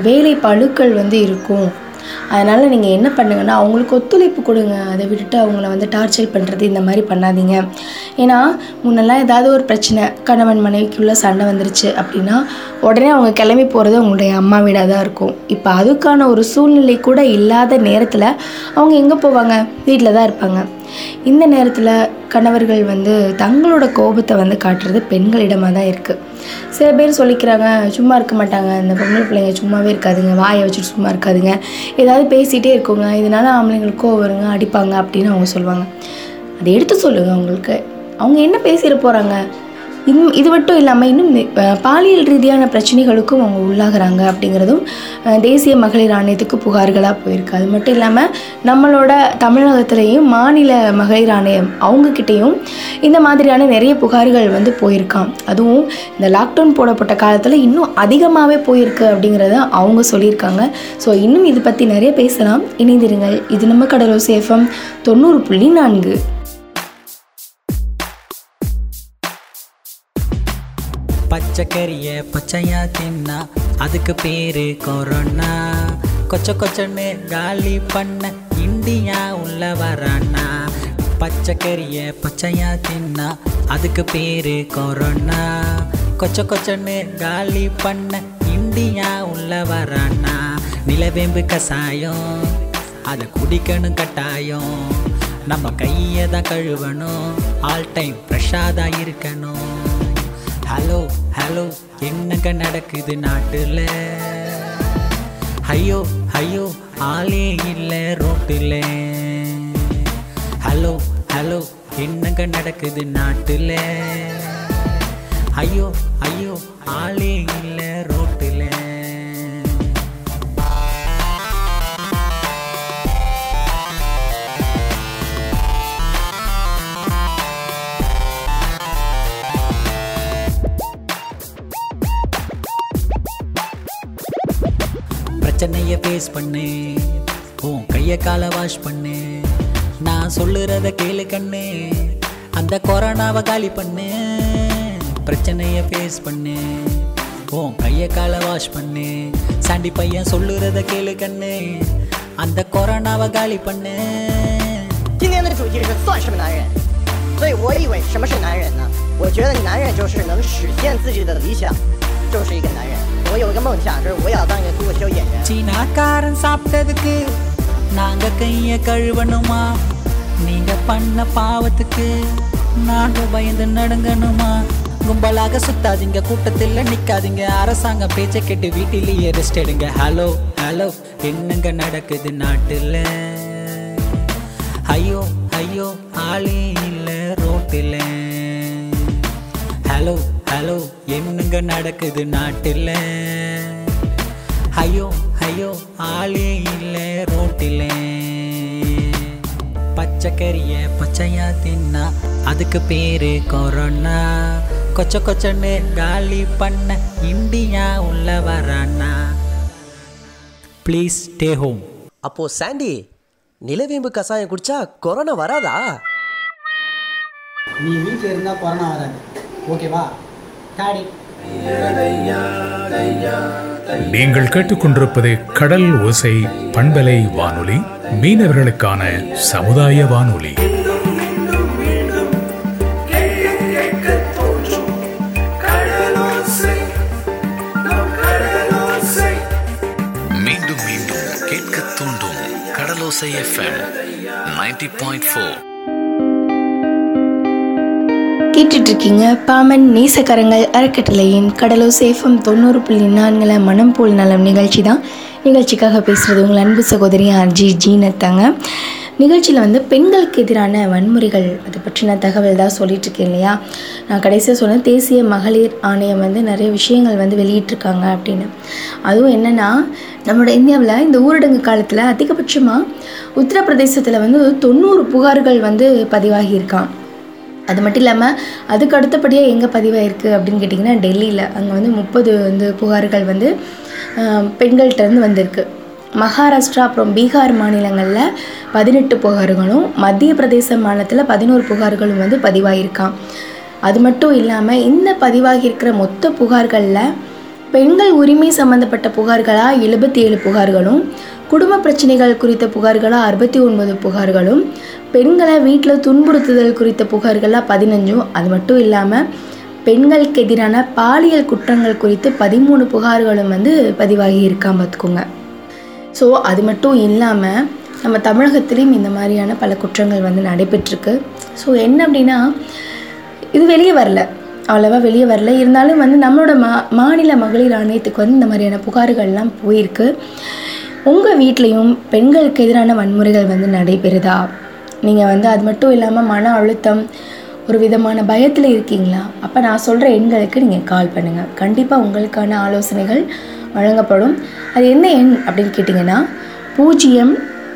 [0.08, 1.68] வேலை பழுக்கள் வந்து இருக்கும்.
[2.34, 4.76] அதனால் நீங்கள் என்ன பண்ணுங்கன்னா அவங்களுக்கு ஒத்துழைப்பு கொடுங்க.
[4.92, 7.56] அதை விட்டுட்டு அவங்கள வந்து டார்ச்சர் பண்ணுறது இந்த மாதிரி பண்ணாதீங்க.
[8.22, 8.38] ஏன்னா
[8.84, 12.38] முன்னெல்லாம் ஏதாவது ஒரு பிரச்சனை கணவன் மனைவிக்குள்ளே சண்டை வந்துருச்சு அப்படின்னா
[12.88, 15.34] உடனே அவங்க கிளம்பி போகிறது அவங்களுடைய அம்மா வீடாக தான் இருக்கும்.
[15.56, 18.28] இப்போ அதுக்கான ஒரு சூழ்நிலை கூட இல்லாத நேரத்தில்
[18.76, 19.54] அவங்க எங்கே போவாங்க?
[19.86, 20.60] வீட்டில் தான் இருப்பாங்க.
[21.24, 26.18] இந்த நேரத்தில் கணவர்கள் வந்து தங்களோட கோபத்தை வந்து காட்டுறது பெண்களிடமாக தான் இருக்குது
[26.70, 28.80] சில பேர் சொல்லிக்கிறாங்க சும்மா இருக்க மாட்டாங்க.
[28.82, 30.34] இந்த பொம்பளை பிள்ளைங்க சும்மாவே இருக்காதுங்க.
[30.34, 31.52] வாயை வச்சுட்டு சும்மா இருக்காதுங்க.
[31.96, 33.08] ஏதாவது பேசிகிட்டே இருக்குங்க.
[33.22, 35.86] இதனால ஆம்பளைங்களுக்கு கோவம் வருங்க அடிப்பாங்க அப்படின்னு அவங்க சொல்லுவாங்க.
[36.60, 37.76] அதை எடுத்து சொல்லுங்கள் அவங்களுக்கு.
[38.18, 39.34] அவங்க என்ன பேசிட போகிறாங்க
[40.10, 41.30] இன்னும் இது மட்டும் இல்லாமல் இன்னும்
[41.86, 44.82] பாலியல் ரீதியான பிரச்சனைகளுக்கும் அவங்க உள்ளாகிறாங்க அப்படிங்கிறதும்
[45.46, 47.56] தேசிய மகளிர் ஆணையத்துக்கு புகார்களாக போயிருக்கு.
[47.58, 48.30] அது மட்டும் இல்லாமல்
[48.68, 49.10] நம்மளோட
[49.44, 52.54] தமிழகத்திலையும் மாநில மகளிர் ஆணையம் அவங்கக்கிட்டேயும்
[53.08, 55.84] இந்த மாதிரியான நிறைய புகார்கள் வந்து போயிருக்கான் அதுவும்
[56.16, 60.64] இந்த லாக்டவுன் போடப்பட்ட காலத்தில் இன்னும் அதிகமாகவே போயிருக்கு அப்படிங்கிறத அவங்க சொல்லியிருக்காங்க.
[61.04, 62.64] ஸோ இன்னும் இது பற்றி நிறைய பேசலாம்.
[62.84, 63.38] இணைந்திருங்கள்.
[63.56, 64.66] இது நம்ம கடலோ சேஃபம்
[65.08, 66.14] தொண்ணூறு புள்ளி நான்கு.
[71.58, 75.72] பச்சைக்கறிய பச்சையா தின்னா அதுக்கு பேரு கொரோனா.
[76.30, 80.44] கொச்ச கொச்சன்னு காலி பண்ண இந்தியா உள்ள வரானா.
[81.20, 85.40] பச்சைக்கறிய பச்சையா தின்னா அதுக்கு பேரு கொரோனா.
[86.20, 88.22] கொச்ச கொச்சன்னு காலி பண்ண
[88.54, 90.36] இந்தியா உள்ள வரானா.
[90.86, 92.46] நிலவேம்பு கசாயம்
[93.02, 94.80] அதை குடிக்கணும் கட்டாயம்.
[95.46, 99.87] நம்ம கையை தான் கழுவணும் ஆல் டைம் ஃப்ரெஷ்ஷாக தான் இருக்கணும்.
[100.70, 100.98] ஹலோ
[101.38, 101.64] ஹலோ
[102.00, 103.78] என்னங்க நடக்குது நாட்டுல?
[105.66, 105.98] ஐயோ
[106.32, 106.64] ஐயோ
[107.12, 108.76] ஆளே இல்லை ரோட்டில்.
[110.66, 110.92] ஹலோ
[111.34, 111.60] ஹலோ
[111.96, 113.72] என்னங்க நடக்குது நாட்டுல?
[115.54, 115.86] ஐயோ
[116.18, 116.54] ஐயோ
[117.00, 118.47] ஆளே இல்லை ரோட்டு
[135.87, 136.63] பிரச்சனைய ஃபேஸ் பண்ணு
[137.67, 139.13] உன் கைய காலை வாஷ் பண்ணு
[140.07, 141.61] நான் சொல்லுறத கேளு கண்ணு
[142.59, 144.07] அந்த கொரோனாவை காலி பண்ணு
[145.27, 146.55] பிரச்சனைய ஃபேஸ் பண்ணு
[147.59, 149.05] உன் கைய காலை வாஷ் பண்ணு
[149.67, 151.53] சாண்டி பையன் சொல்லுறத கேளு கண்ணு
[152.45, 153.95] அந்த கொரோனாவை காலி பண்ணு
[155.21, 156.61] 今天的主题是算什么男人？
[157.39, 158.83] 所以我以为什么是男人呢？
[159.23, 161.73] 我觉得男人就是能实现自己的理想，
[162.33, 163.06] 就是一个男人。
[163.31, 165.35] 我有一个梦想，就是我也要当一个脱口秀演员。
[165.47, 167.15] சீனாக்காரன் சாப்பிட்டதுக்கு
[167.99, 169.63] நாங்க கைய கழுவணுமா
[170.45, 172.07] நீங்க பண்ண பாவத்துக்கு
[172.89, 174.51] நாங்க பயந்து நடுங்கணுமா
[175.07, 180.27] கும்பலாக சுத்தாதீங்க கூட்டத்தில் நிக்காதீங்க அரசாங்க பேச்சை கேட்டு வீட்டிலேயே ரெஸ்ட் எடுங்க ஹலோ
[180.63, 180.87] ஹலோ
[181.29, 182.95] என்னங்க நடக்குது நாட்டுல
[184.95, 185.21] ஐயோ
[185.61, 185.87] ஐயோ
[186.29, 187.09] ஆளே இல்ல
[187.43, 187.99] ரோட்டில்
[189.91, 190.15] ஹலோ
[190.50, 190.76] ஹலோ
[191.14, 192.86] என்னங்க நடக்குது நாட்டில்?
[194.82, 195.06] ஐயோ
[195.46, 197.84] ஐயோ ஆளே இல்லை ரோட்டில்.
[199.96, 202.04] பச்சைக்கறிய பச்சையா தின்னா
[202.50, 204.18] அதுக்கு பேரு கொரோனா.
[204.98, 206.98] கொச்ச கொச்சன்னு காலி பண்ண
[207.32, 209.10] இந்தியா உள்ள வரானா.
[210.86, 211.82] ப்ளீஸ் ஸ்டே ஹோம்
[212.28, 212.92] அப்போ சாண்டி
[213.60, 215.74] நிலவேம்பு கசாயம் குடிச்சா கொரோனா வராதா?
[217.82, 219.18] நீ வீட்டில் இருந்தால் கொரோனா வராது.
[219.74, 220.02] ஓகேவா?
[224.10, 226.34] நீங்கள் கேட்டுக்கொண்டிருப்பது கடல் ஓசை
[226.72, 227.78] பண்பலை வானொலி
[228.20, 229.02] மீனவர்களுக்கான
[229.34, 230.52] சமுதாய வானொலி.
[240.38, 242.40] மீண்டும் மீண்டும் கேட்க தூண்டும்
[242.76, 243.78] கடலோசை எஃப்எம்
[244.50, 245.56] 90.4 பாயிண்ட் ஃபோர்
[248.58, 254.98] கேட்டுட்டு இருக்கீங்க பாமன் நேசக்கரங்கள் அறக்கட்டளையின் கடலோ சேஃபம் தொண்ணூறு புள்ளி நான்கில் மனம் போல் நலம் நிகழ்ச்சி தான்.
[255.44, 258.42] நிகழ்ச்சிக்காக பேசுகிறது உங்கள் அன்பு சகோதரி ஆர்ஜி ஜீனத்தாங்க.
[259.22, 263.54] நிகழ்ச்சியில் வந்து பெண்களுக்கு எதிரான வன்முறைகள் அதை பற்றின தகவல் தான் சொல்லிகிட்ருக்கேன் இருக்கேன் இல்லையா?
[264.08, 268.48] நான் கடைசியாக சொன்னேன் தேசிய மகளிர் ஆணையம் வந்து நிறைய விஷயங்கள் வந்து வெளியிட்டிருக்காங்க அப்படின்னு.
[269.10, 269.72] அதுவும் என்னென்னா
[270.28, 272.88] நம்மளோட இந்தியாவில் இந்த ஊரடங்கு காலத்தில் அதிகபட்சமாக
[273.42, 276.90] உத்தரப்பிரதேசத்தில் வந்து தொண்ணூறு புகார்கள் வந்து பதிவாகியிருக்கான்
[277.70, 278.36] அது மட்டும் இல்லாமல்
[278.74, 281.44] அதுக்கு அடுத்தபடியாக எங்கே பதிவாயிருக்கு அப்படின்னு கேட்டிங்கன்னா டெல்லியில்.
[281.58, 283.50] அங்கே வந்து முப்பது வந்து புகார்கள் வந்து
[284.60, 285.64] பெண்கள்கிட்டருந்து வந்திருக்கு.
[286.22, 288.34] மகாராஷ்டிரா அப்புறம் பீகார் மாநிலங்களில்
[288.76, 293.16] பதினெட்டு புகார்களும் மத்திய பிரதேச மாநிலத்தில் பதினோரு புகார்களும் வந்து பதிவாகியிருக்கான்
[293.86, 297.12] அது மட்டும் இல்லாமல் இந்த பதிவாகியிருக்கிற மொத்த புகார்களில்
[297.74, 301.00] பெண்கள் உரிமை சம்பந்தப்பட்ட புகார்களாக எழுபத்தி ஏழு புகார்களும்
[301.48, 304.62] குடும்ப பிரச்சனைகள் குறித்த புகார்களாக அறுபத்தி ஒன்பது புகார்களும்
[305.12, 308.24] பெண்களை வீட்டில் துன்புறுத்துதல் குறித்த புகார்கள்லாம் பதினஞ்சும்.
[308.38, 309.28] அது மட்டும் இல்லாமல்
[309.86, 315.22] பெண்களுக்கு எதிரான பாலியல் குற்றங்கள் குறித்து பதிமூணு புகார்களும் வந்து பதிவாகி இருக்காம பார்த்துக்கோங்க.
[316.18, 317.64] ஸோ அது மட்டும் இல்லாமல்
[318.02, 321.14] நம்ம தமிழகத்திலையும் இந்த மாதிரியான பல குற்றங்கள் வந்து நடைபெற்றிருக்கு.
[321.62, 322.36] ஸோ என்ன அப்படின்னா
[323.56, 324.20] இது வெளியே வரல.
[324.70, 325.50] அவ்வளோவா வெளியே வரல.
[325.62, 330.06] இருந்தாலும் வந்து நம்மளோட மா மாநில மகளிர் ஆணையத்துக்கு வந்து இந்த மாதிரியான புகார்கள்லாம் போயிருக்கு.
[331.12, 334.38] உங்கள் வீட்லேயும் பெண்களுக்கு எதிரான வன்முறைகள் வந்து நடைபெறுதா?
[335.06, 337.02] நீங்கள் வந்து அது மட்டும் இல்லாமல் மன அழுத்தம்
[337.68, 339.22] ஒரு விதமான பயத்தில் இருக்கீங்களா?
[339.40, 343.22] அப்போ நான் சொல்கிற எண்களுக்கு நீங்கள் கால் பண்ணுங்கள் கண்டிப்பாக உங்களுக்கான ஆலோசனைகள்
[343.74, 344.34] வழங்கப்படும்.
[344.74, 346.18] அது என்ன எண் அப்படின்னு கேட்டிங்கன்னா
[346.76, 347.34] பூஜ்ஜியம்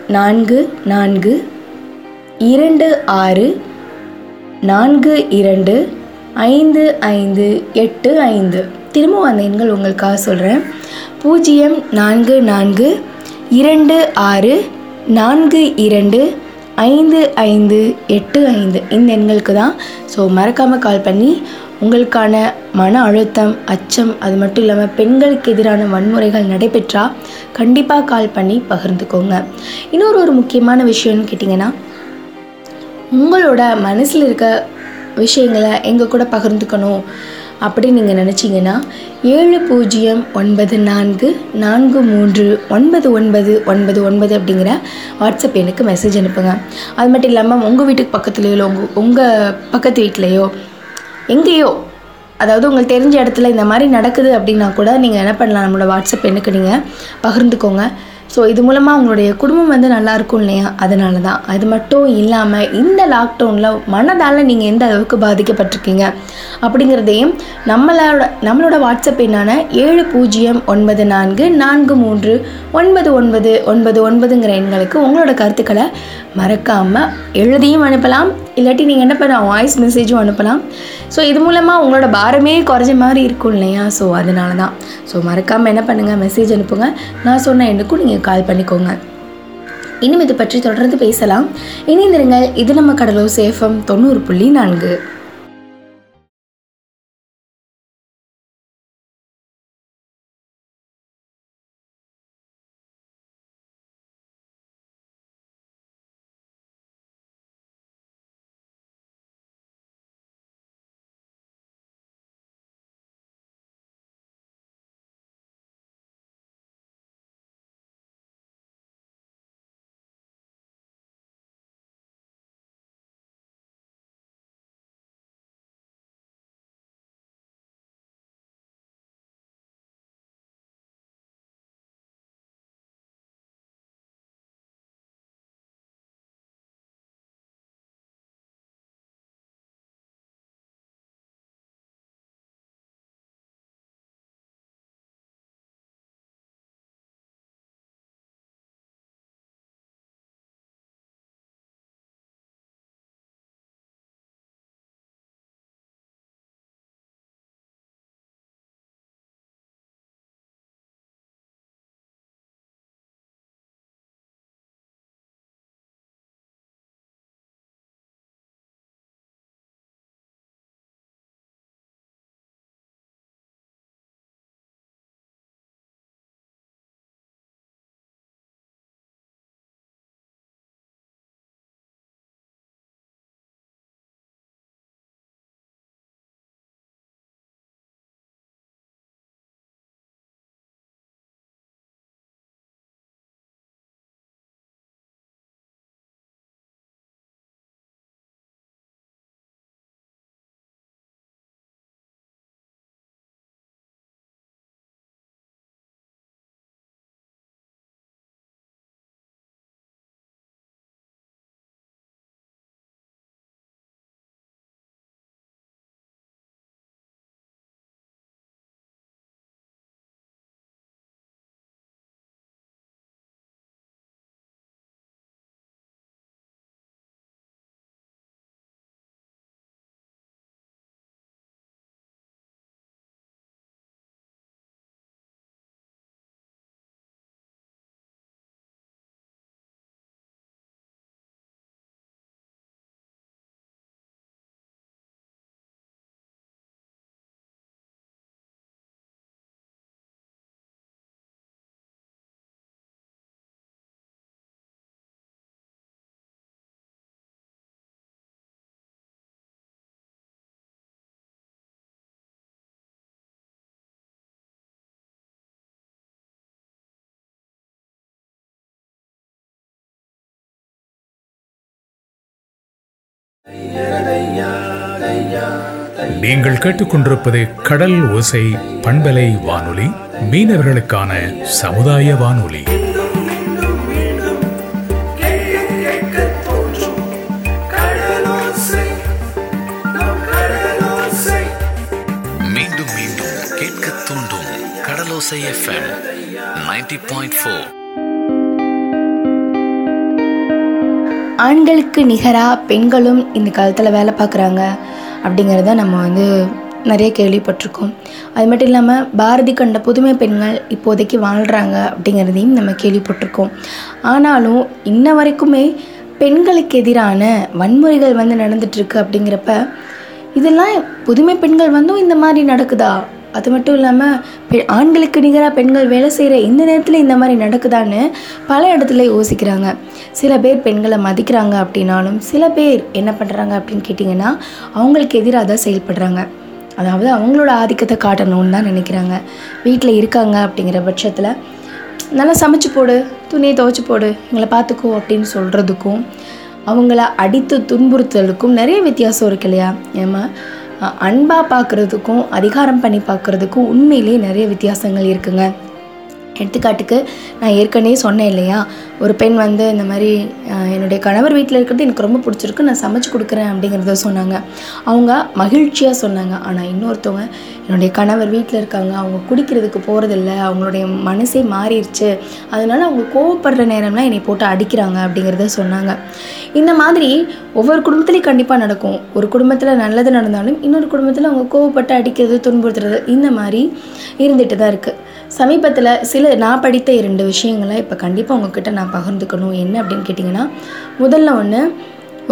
[0.09, 1.35] நான்கு நான்கு
[2.39, 3.61] இரண்டு ஆறு
[4.61, 5.75] நான்கு இரண்டு
[6.35, 8.61] ஐந்து ஐந்து எட்டு ஐந்து.
[8.93, 10.63] திரும்பவும் அந்த எண்கள் உங்களுக்காக சொல்கிறேன்
[11.23, 12.89] பூஜ்ஜியம் நான்கு நான்கு
[13.61, 14.55] இரண்டு ஆறு
[15.07, 16.21] நான்கு இரண்டு
[16.77, 19.75] ஐந்து ஐந்து எட்டு ஐந்து இந்த எண்களுக்கு தான்.
[20.17, 21.43] ஸோ மறக்காமல் கால் பண்ணி
[21.85, 27.13] உங்களுக்கான மன அழுத்தம் அச்சம் அது மட்டும் இல்லாமல் பெண்களுக்கு எதிரான வன்முறைகள் நடைபெற்றால்
[27.53, 29.45] கண்டிப்பாக கால் பண்ணி பகிர்ந்துக்கோங்க.
[29.91, 31.71] இன்னொரு ஒரு முக்கியமான விஷயம்னு கேட்டிங்கன்னா
[33.13, 34.67] உங்களோட மனசில் இருக்க
[35.17, 37.03] விஷயங்களை எங்கள் கூட பகிர்ந்துக்கணும்?
[37.67, 38.75] அப்படின்னு நீங்கள் நினச்சிங்கன்னா
[39.35, 41.29] ஏழு பூஜ்ஜியம் ஒன்பது நான்கு
[41.65, 42.47] நான்கு மூன்று
[42.77, 44.73] ஒன்பது ஒன்பது ஒன்பது ஒன்பது அப்படிங்கிற
[45.21, 46.53] வாட்ஸ்அப் எனக்கு மெசேஜ் அனுப்புங்க.
[46.99, 50.47] அது மட்டும் இல்லாமல் உங்கள் வீட்டுக்கு பக்கத்துலேயோ இல்லை உங்கள் உங்கள் பக்கத்து வீட்லேயோ
[51.35, 51.71] எங்கேயோ
[52.43, 55.67] அதாவது உங்களுக்கு தெரிஞ்ச இடத்துல இந்த மாதிரி நடக்குது அப்படின்னா கூட நீங்கள் என்ன பண்ணலாம்?
[55.67, 56.81] நம்மளோட வாட்ஸ்அப் எனக்கு நீங்கள்
[57.27, 57.85] பகிர்ந்துக்கோங்க.
[58.35, 60.67] ஸோ இது மூலமாக அவங்களுடைய குடும்பம் வந்து நல்லா இருக்கும் இல்லையா?
[60.85, 66.05] அதனால தான் அது மட்டும் இல்லாமல் இந்த லாக்டவுனில் மனதால் நீங்கள் எந்த அளவுக்கு பாதிக்கப்பட்டிருக்கீங்க?
[66.65, 67.33] அப்படிங்கிறதையும்
[67.71, 69.51] நம்மளோட நம்மளோட வாட்ஸ்அப் எண்ணான
[69.85, 72.35] ஏழு பூஜ்ஜியம் ஒன்பது நான்கு நான்கு மூன்று
[72.81, 75.87] ஒன்பது ஒன்பது ஒன்பது ஒன்பதுங்கிற எண்களுக்கு உங்களோட கருத்துக்களை
[76.41, 77.11] மறக்காமல்
[77.43, 78.29] எழுதியும் அனுப்பலாம்.
[78.59, 79.47] இல்லாட்டி நீங்கள் என்ன பண்ணலாம்?
[79.53, 80.61] வாய்ஸ் மெசேஜும் அனுப்பலாம்.
[81.15, 83.85] ஸோ இது மூலமாக உங்களோட பாரமே குறைஞ்ச மாதிரி இருக்கும் இல்லையா?
[83.97, 84.75] ஸோ அதனால தான்
[85.11, 86.87] ஸோ மறக்காமல் என்ன பண்ணுங்கள் மெசேஜ் அனுப்புங்க.
[87.27, 88.93] நான் சொன்ன எண்ணுக்கும் நீங்கள் கால் பண்ணிக்கோங்க.
[90.05, 91.49] இன்னும் இதை பற்றி தொடர்ந்து பேசலாம்.
[91.93, 92.47] இணைந்திருங்கள்.
[92.63, 94.93] இது நம்ம கடலூர் சேஃபம் தொண்ணூறு புள்ளி நான்கு.
[276.21, 278.45] நீங்கள் கேட்டுக்கொண்டிருப்பது கடல் ஓசை
[278.83, 279.89] பண்பலை வானொலி
[280.31, 281.11] மீனவர்களுக்கான
[281.53, 282.63] சமுதாய வானொலி.
[292.55, 294.49] மீண்டும் மீண்டும் கேட்க தூண்டும்
[294.87, 295.89] கடலோசை எஃப்எம்
[296.63, 297.67] 90.4 பாயிண்ட் ஃபோர்
[301.45, 304.63] ஆண்களுக்கு நிகராக பெண்களும் இந்த காலத்தில் வேலை பார்க்குறாங்க
[305.25, 306.27] அப்படிங்கிறத நம்ம வந்து
[306.91, 307.93] நிறைய கேள்விப்பட்டிருக்கோம்.
[308.35, 313.51] அது மட்டும் இல்லாமல் பாரதி கண்ட புதுமை பெண்கள் இப்போதைக்கு வாழ்கிறாங்க அப்படிங்கிறதையும் நம்ம கேள்விப்பட்டிருக்கோம்.
[314.13, 315.65] ஆனாலும் இன்ன வரைக்குமே
[316.23, 317.23] பெண்களுக்கு எதிரான
[317.61, 319.53] வன்முறைகள் வந்து நடந்துட்டுருக்கு அப்படிங்கிறப்ப
[320.41, 322.93] இதெல்லாம் புதுமை பெண்கள் வந்தும் இந்த மாதிரி நடக்குதா?
[323.33, 324.17] அது மட்டும் இல்லாமல்
[324.51, 328.01] பெ- ஆண்களுக்கு நிகராக பெண்கள் வேலை செய்கிற இந்த நேரத்தில் இந்த மாதிரி நடக்குதான்னு
[328.47, 329.69] பல இடத்துல யோசிக்கிறாங்க.
[330.13, 334.31] சில பேர் பெண்களை மதிக்கிறாங்க அப்படின்னாலும் சில பேர் என்ன பண்ணுறாங்க அப்படின்னு கேட்டிங்கன்னா
[334.73, 336.21] அவங்களுக்கு எதிராக தான் செயல்படுறாங்க.
[336.77, 339.15] அதாவது அவங்களோட ஆதிக்கத்தை காட்டணும்னு தான் நினைக்கிறாங்க.
[339.65, 341.31] வீட்டில் இருக்காங்க அப்படிங்கிற பட்சத்தில்
[342.13, 342.95] நல்லா சமைச்சு போடு
[343.29, 346.01] துணியை துவைச்சி போடு எங்களை பார்த்துக்கோ அப்படின்னு சொல்கிறதுக்கும்
[346.67, 349.75] அவங்கள அடித்து துன்புறுத்தலுக்கும் நிறைய வித்தியாசம் இருக்கு இல்லையா?
[349.95, 350.21] ஏமா
[350.87, 355.45] அன்பாக பார்க்குறதுக்கும் அதிகாரம் பண்ணி பார்க்குறதுக்கும் உண்மையிலேயே நிறைய வித்தியாசங்கள் இருக்குங்க.
[356.41, 356.99] எடுத்துக்காட்டுக்கு
[357.41, 358.59] நான் ஏற்கனவே சொன்னேன் இல்லையா?
[359.05, 360.11] ஒரு பெண் வந்து இந்த மாதிரி
[360.75, 364.37] என்னுடைய கணவர் வீட்டில் இருக்கிறது எனக்கு ரொம்ப பிடிச்சிருக்கு நான் சமைச்சு கொடுக்குறேன் அப்படிங்கிறத சொன்னாங்க.
[364.91, 366.35] அவங்க மகிழ்ச்சியாக சொன்னாங்க.
[366.49, 367.25] ஆனால் இன்னொருத்தவங்க
[367.67, 372.11] என்னுடைய கணவர் வீட்டில் இருக்காங்க அவங்க குடிக்கிறதுக்கு போகிறதில்ல அவங்களுடைய மனசே மாறிடுச்சு
[372.55, 375.95] அதனால அவங்க கோவப்படுற நேரம்லாம் என்னை போட்டு அடிக்கிறாங்க அப்படிங்கிறத சொன்னாங்க.
[376.61, 377.11] இந்த மாதிரி
[377.61, 378.99] ஒவ்வொரு குடும்பத்துலேயும் கண்டிப்பாக நடக்கும்.
[379.19, 383.63] ஒரு குடும்பத்தில் நல்லது நடந்தாலும் இன்னொரு குடும்பத்தில் அவங்க கோவப்பட்டு அடிக்கிறது துன்புறுத்துறது இந்த மாதிரி
[384.25, 385.02] இருந்துட்டு தான் இருக்குது
[385.39, 389.57] சமீபத்தில் சில நான் படித்த இரண்டு விஷயங்களை இப்போ கண்டிப்பாக உங்ககிட்ட நான் பகிர்ந்துக்கணும்.
[389.63, 390.45] என்ன அப்படின்னு கேட்டிங்கன்னா
[391.03, 391.61] முதல்ல ஒன்று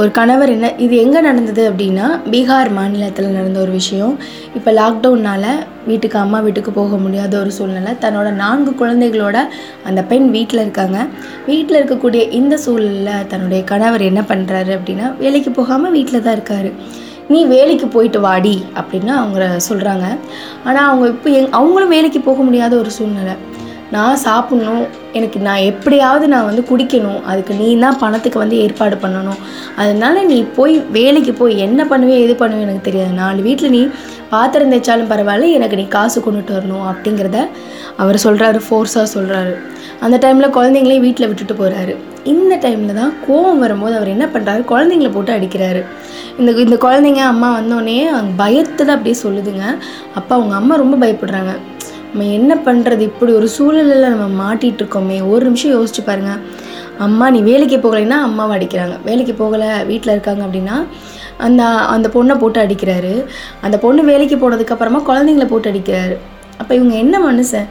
[0.00, 4.12] ஒரு கணவர் என்ன இது எங்கே நடந்தது அப்படின்னா பீகார் மாநிலத்தில் நடந்த ஒரு விஷயம்.
[4.58, 5.48] இப்போ லாக்டவுனால்
[5.88, 7.92] வீட்டுக்கு அம்மா வீட்டுக்கு போக முடியாத ஒரு சூழ்நிலை.
[8.04, 9.36] தன்னோட நான்கு குழந்தைகளோட
[9.90, 10.98] அந்த பெண் வீட்டில் இருக்காங்க.
[11.50, 16.72] வீட்டில் இருக்கக்கூடிய இந்த சூழலில் தன்னுடைய கணவர் என்ன பண்ணுறாரு அப்படின்னா வேலைக்கு போகாமல் வீட்டில் தான் இருக்காரு.
[17.32, 20.06] நீ வேலைக்கு போயிட்டு வாடி அப்படின்னு அவங்க சொல்கிறாங்க
[20.68, 23.34] ஆனால் அவங்க இப்போ எங் அவங்களும் வேலைக்கு போக முடியாத ஒரு சூழ்நிலை.
[23.94, 24.82] நான் சாப்பிட்ணும்
[25.18, 29.40] எனக்கு நான் எப்படியாவது நான் வந்து குடிக்கணும் அதுக்கு நீ தான் பணத்துக்கு வந்து ஏற்பாடு பண்ணணும்.
[29.82, 33.12] அதனால நீ போய் வேலைக்கு போய் என்ன பண்ணுவே எது பண்ணுவே எனக்கு தெரியாது.
[33.22, 33.82] நாலு வீட்டில் நீ
[34.32, 37.38] பாத்திரம் தேய்ச்சாலும் பரவாயில்ல எனக்கு நீ காசு கொண்டுட்டு வரணும் அப்படிங்கிறத
[38.02, 39.54] அவர் சொல்கிறாரு ஃபோர்ஸாக சொல்கிறாரு
[40.04, 41.94] அந்த டைமில் குழந்தைங்களையும் வீட்டில் விட்டுட்டு போகிறாரு
[42.32, 45.80] இந்த டைமில் தான் கோவம் வரும்போது அவர் என்ன பண்ணுறாரு குழந்தைங்கள போட்டு அடிக்கிறாரு.
[46.38, 47.96] இந்த இந்த குழந்தைங்க அம்மா வந்தோடனே
[48.40, 49.64] பயத்தில் அப்படியே சொல்லுதுங்க.
[50.18, 51.52] அப்பா அவங்க அம்மா ரொம்ப பயப்படுறாங்க.
[52.10, 55.18] நம்ம என்ன பண்ணுறது இப்படி ஒரு சூழலில் நம்ம மாட்டிகிட்டு இருக்கோமே.
[55.32, 56.32] ஒரு நிமிஷம் யோசிச்சு பாருங்க.
[57.06, 58.96] அம்மா நீ வேலைக்கு போகலைன்னா அம்மாவை அடிக்கிறாங்க.
[59.08, 60.76] வேலைக்கு போகலை வீட்டில் இருக்காங்க அப்படின்னா
[61.46, 61.62] அந்த
[61.94, 63.14] அந்த பொண்ணை போட்டு அடிக்கிறாரு.
[63.60, 66.16] அந்த பொண்ணு வேலைக்கு போனதுக்கப்புறமா குழந்தைங்கள போட்டு அடிக்கிறாரு.
[66.56, 67.68] அப்போ இவங்க என்ன மனுஷன்?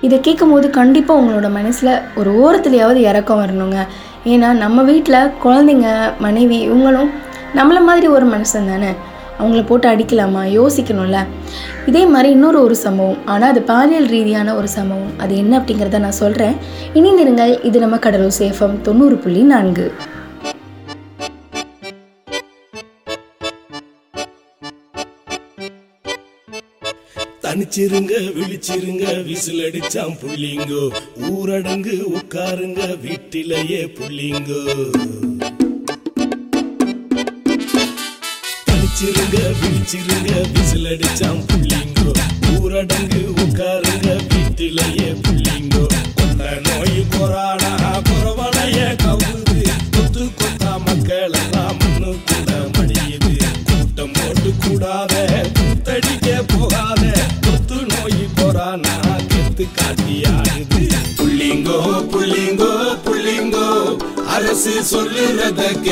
[0.00, 3.78] இதை கேட்கும்போது கண்டிப்பாக உங்களோட மனசில் ஒரு ஓரத்துலையாவது இறக்கம் வரணுங்க.
[4.24, 5.88] ஏன்னா நம்ம வீட்டில் குழந்தைங்க
[6.18, 7.10] மனைவி இவங்களும்
[7.54, 8.92] நம்மள மாதிரி ஒரு மனுஷன் தானே.
[9.40, 10.42] அவங்கள போட்டு அடிக்கலாமா?
[10.58, 11.18] யோசிக்கணும்ல.
[11.86, 13.20] இதே மாதிரி இன்னொரு ஒரு சம்பவம்.
[13.24, 15.12] ஆனால் அது பாலியல் ரீதியான ஒரு சம்பவம்.
[15.16, 16.56] அது என்ன அப்படிங்கிறத நான் சொல்கிறேன்
[16.94, 19.86] இணைந்திருங்கள் இது நம்ம கடலூர் சேஃபம் தொண்ணூறு புள்ளி நான்கு.
[27.54, 30.92] தனிச்சிருங்க விழிச்சிருங்க விசில் அடிச்சாம் புள்ளிங்கோ.
[31.16, 34.60] ஊரடங்கு உட்காருங்க வீட்டிலேயே புள்ளிங்கோ.
[38.64, 42.12] தனிச்சிருங்க விழிச்சிருங்க விசில் அடிச்சாம் புள்ளிங்கோ.
[42.58, 45.86] ஊரடங்கு உட்காருங்க வீட்டிலேயே புள்ளிங்கோ.
[46.14, 47.72] கொண்ட நோய் கொரானா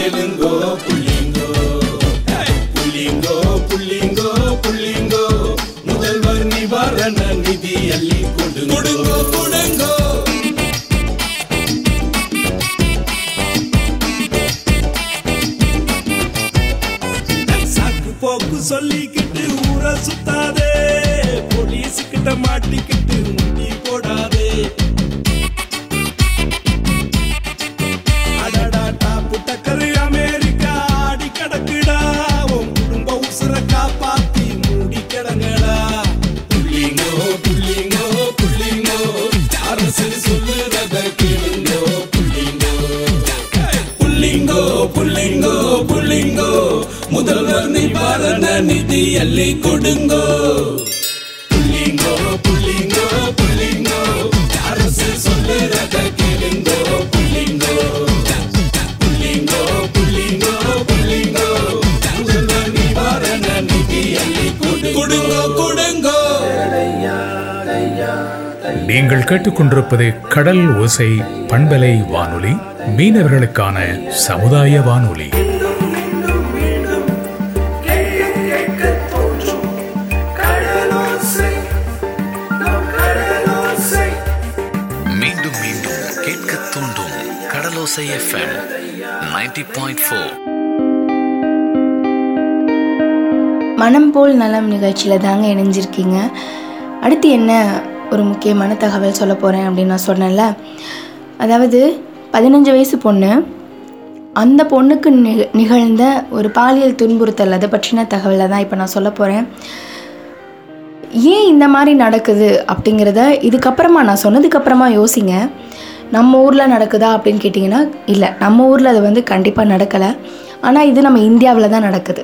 [0.04, 0.51] சொல்லுறத கேளுங்கோ
[69.44, 71.08] கேட்டுக்கொண்டிருப்பது கடல் ஓசை
[71.46, 72.52] பண்பலை வானொலி
[72.96, 73.76] மீனவர்களுக்கான
[74.08, 75.26] சமுதாய வானொலி.
[85.20, 87.16] மீண்டும் மீண்டும் கேட்க தூண்டும்
[87.52, 88.54] கடலோசை எஃப்எம்
[89.24, 90.32] 90.4 பாயிண்ட் ஃபோர்
[93.76, 96.18] மனம் போல் நலம் நிகழ்ச்சியில் தாங்க இணைஞ்சிருக்கீங்க.
[97.00, 97.52] அடுத்து என்ன?
[98.12, 100.44] ஒரு முக்கியமான தகவல் சொல்ல போகிறேன் அப்படின்னு நான் சொன்னேன்ல.
[101.44, 101.80] அதாவது
[102.34, 103.30] பதினஞ்சு வயசு பொண்ணு
[104.42, 106.04] அந்த பொண்ணுக்கு நிக நிகழ்ந்த
[106.36, 109.46] ஒரு பாலியல் துன்புறுத்தல் அதை பற்றின தகவலை தான் இப்போ நான் சொல்ல போகிறேன்
[111.32, 115.34] ஏன் இந்த மாதிரி நடக்குது அப்படிங்கிறத இதுக்கப்புறமா நான் சொன்னதுக்கப்புறமா யோசிங்க.
[116.16, 117.80] நம்ம ஊரில் நடக்குதா அப்படின்னு கேட்டிங்கன்னா
[118.12, 118.28] இல்லை.
[118.44, 120.10] நம்ம ஊரில் அது வந்து கண்டிப்பாக நடக்கலை.
[120.68, 122.22] ஆனால் இது நம்ம இந்தியாவில் தான் நடக்குது.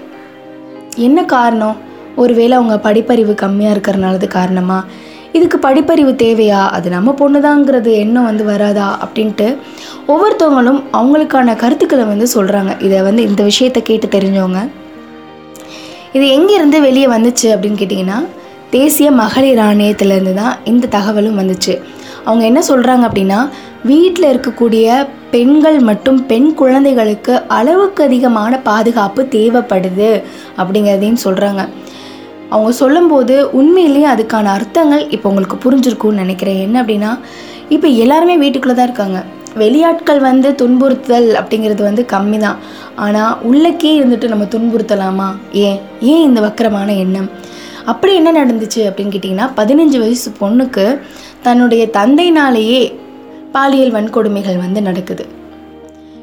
[1.07, 1.77] என்ன காரணம்?
[2.23, 4.89] ஒருவேளை அவங்க படிப்பறிவு கம்மியாக இருக்கிறனாலது காரணமாக
[5.39, 6.63] இதுக்கு படிப்பறிவு தேவையா?
[6.77, 8.89] அது நம்ம பொண்ணுதாங்கிறது எண்ணம் வந்து வராதா?
[9.05, 9.49] அப்படின்ட்டு
[10.13, 14.61] ஒவ்வொருத்தவங்களும் அவங்களுக்கான கருத்துக்களை வந்து சொல்கிறாங்க இதை வந்து இந்த விஷயத்தை கேட்டு தெரிஞ்சவங்க.
[16.17, 18.19] இது எங்கேருந்து வெளியே வந்துச்சு அப்படின்னு கேட்டிங்கன்னா
[18.71, 21.75] தேசிய மகளிர் ஆணையத்திலேருந்து தான் இந்த தகவலும் வந்துச்சு.
[22.25, 23.41] அவங்க என்ன சொல்கிறாங்க அப்படின்னா
[23.91, 24.87] வீட்டில் இருக்கக்கூடிய
[25.35, 30.11] பெண்கள் மற்றும் பெண் குழந்தைகளுக்கு அளவுக்கு அதிகமான பாதுகாப்பு தேவைப்படுது
[30.61, 31.63] அப்படிங்கிறதையும் சொல்கிறாங்க
[32.51, 36.61] அவங்க சொல்லும்போது உண்மையிலேயே அதுக்கான அர்த்தங்கள் இப்போ உங்களுக்கு புரிஞ்சிருக்கும்னு நினைக்கிறேன்.
[36.61, 37.19] என்ன அப்படின்னா
[37.69, 39.25] இப்போ எல்லாருமே வீட்டுக்குள்ளே தான் இருக்காங்க.
[39.57, 42.59] வெளியாட்கள் வந்து துன்புறுத்தல் அப்படிங்கிறது வந்து கம்மி தான்
[42.95, 45.29] ஆனால் உள்ளக்கே இருந்துட்டு நம்ம துன்புறுத்தலாமா?
[45.53, 45.79] ஏன்?
[46.01, 47.29] ஏன் இந்த வக்கரமான எண்ணம்?
[47.85, 51.01] அப்படி என்ன நடந்துச்சு அப்படின்னு கேட்டிங்கன்னா பதினஞ்சு வயசு பொண்ணுக்கு
[51.43, 52.81] தன்னுடைய தந்தையினாலேயே
[53.53, 55.27] பாலியல் வன்கொடுமைகள் வந்து நடக்குது.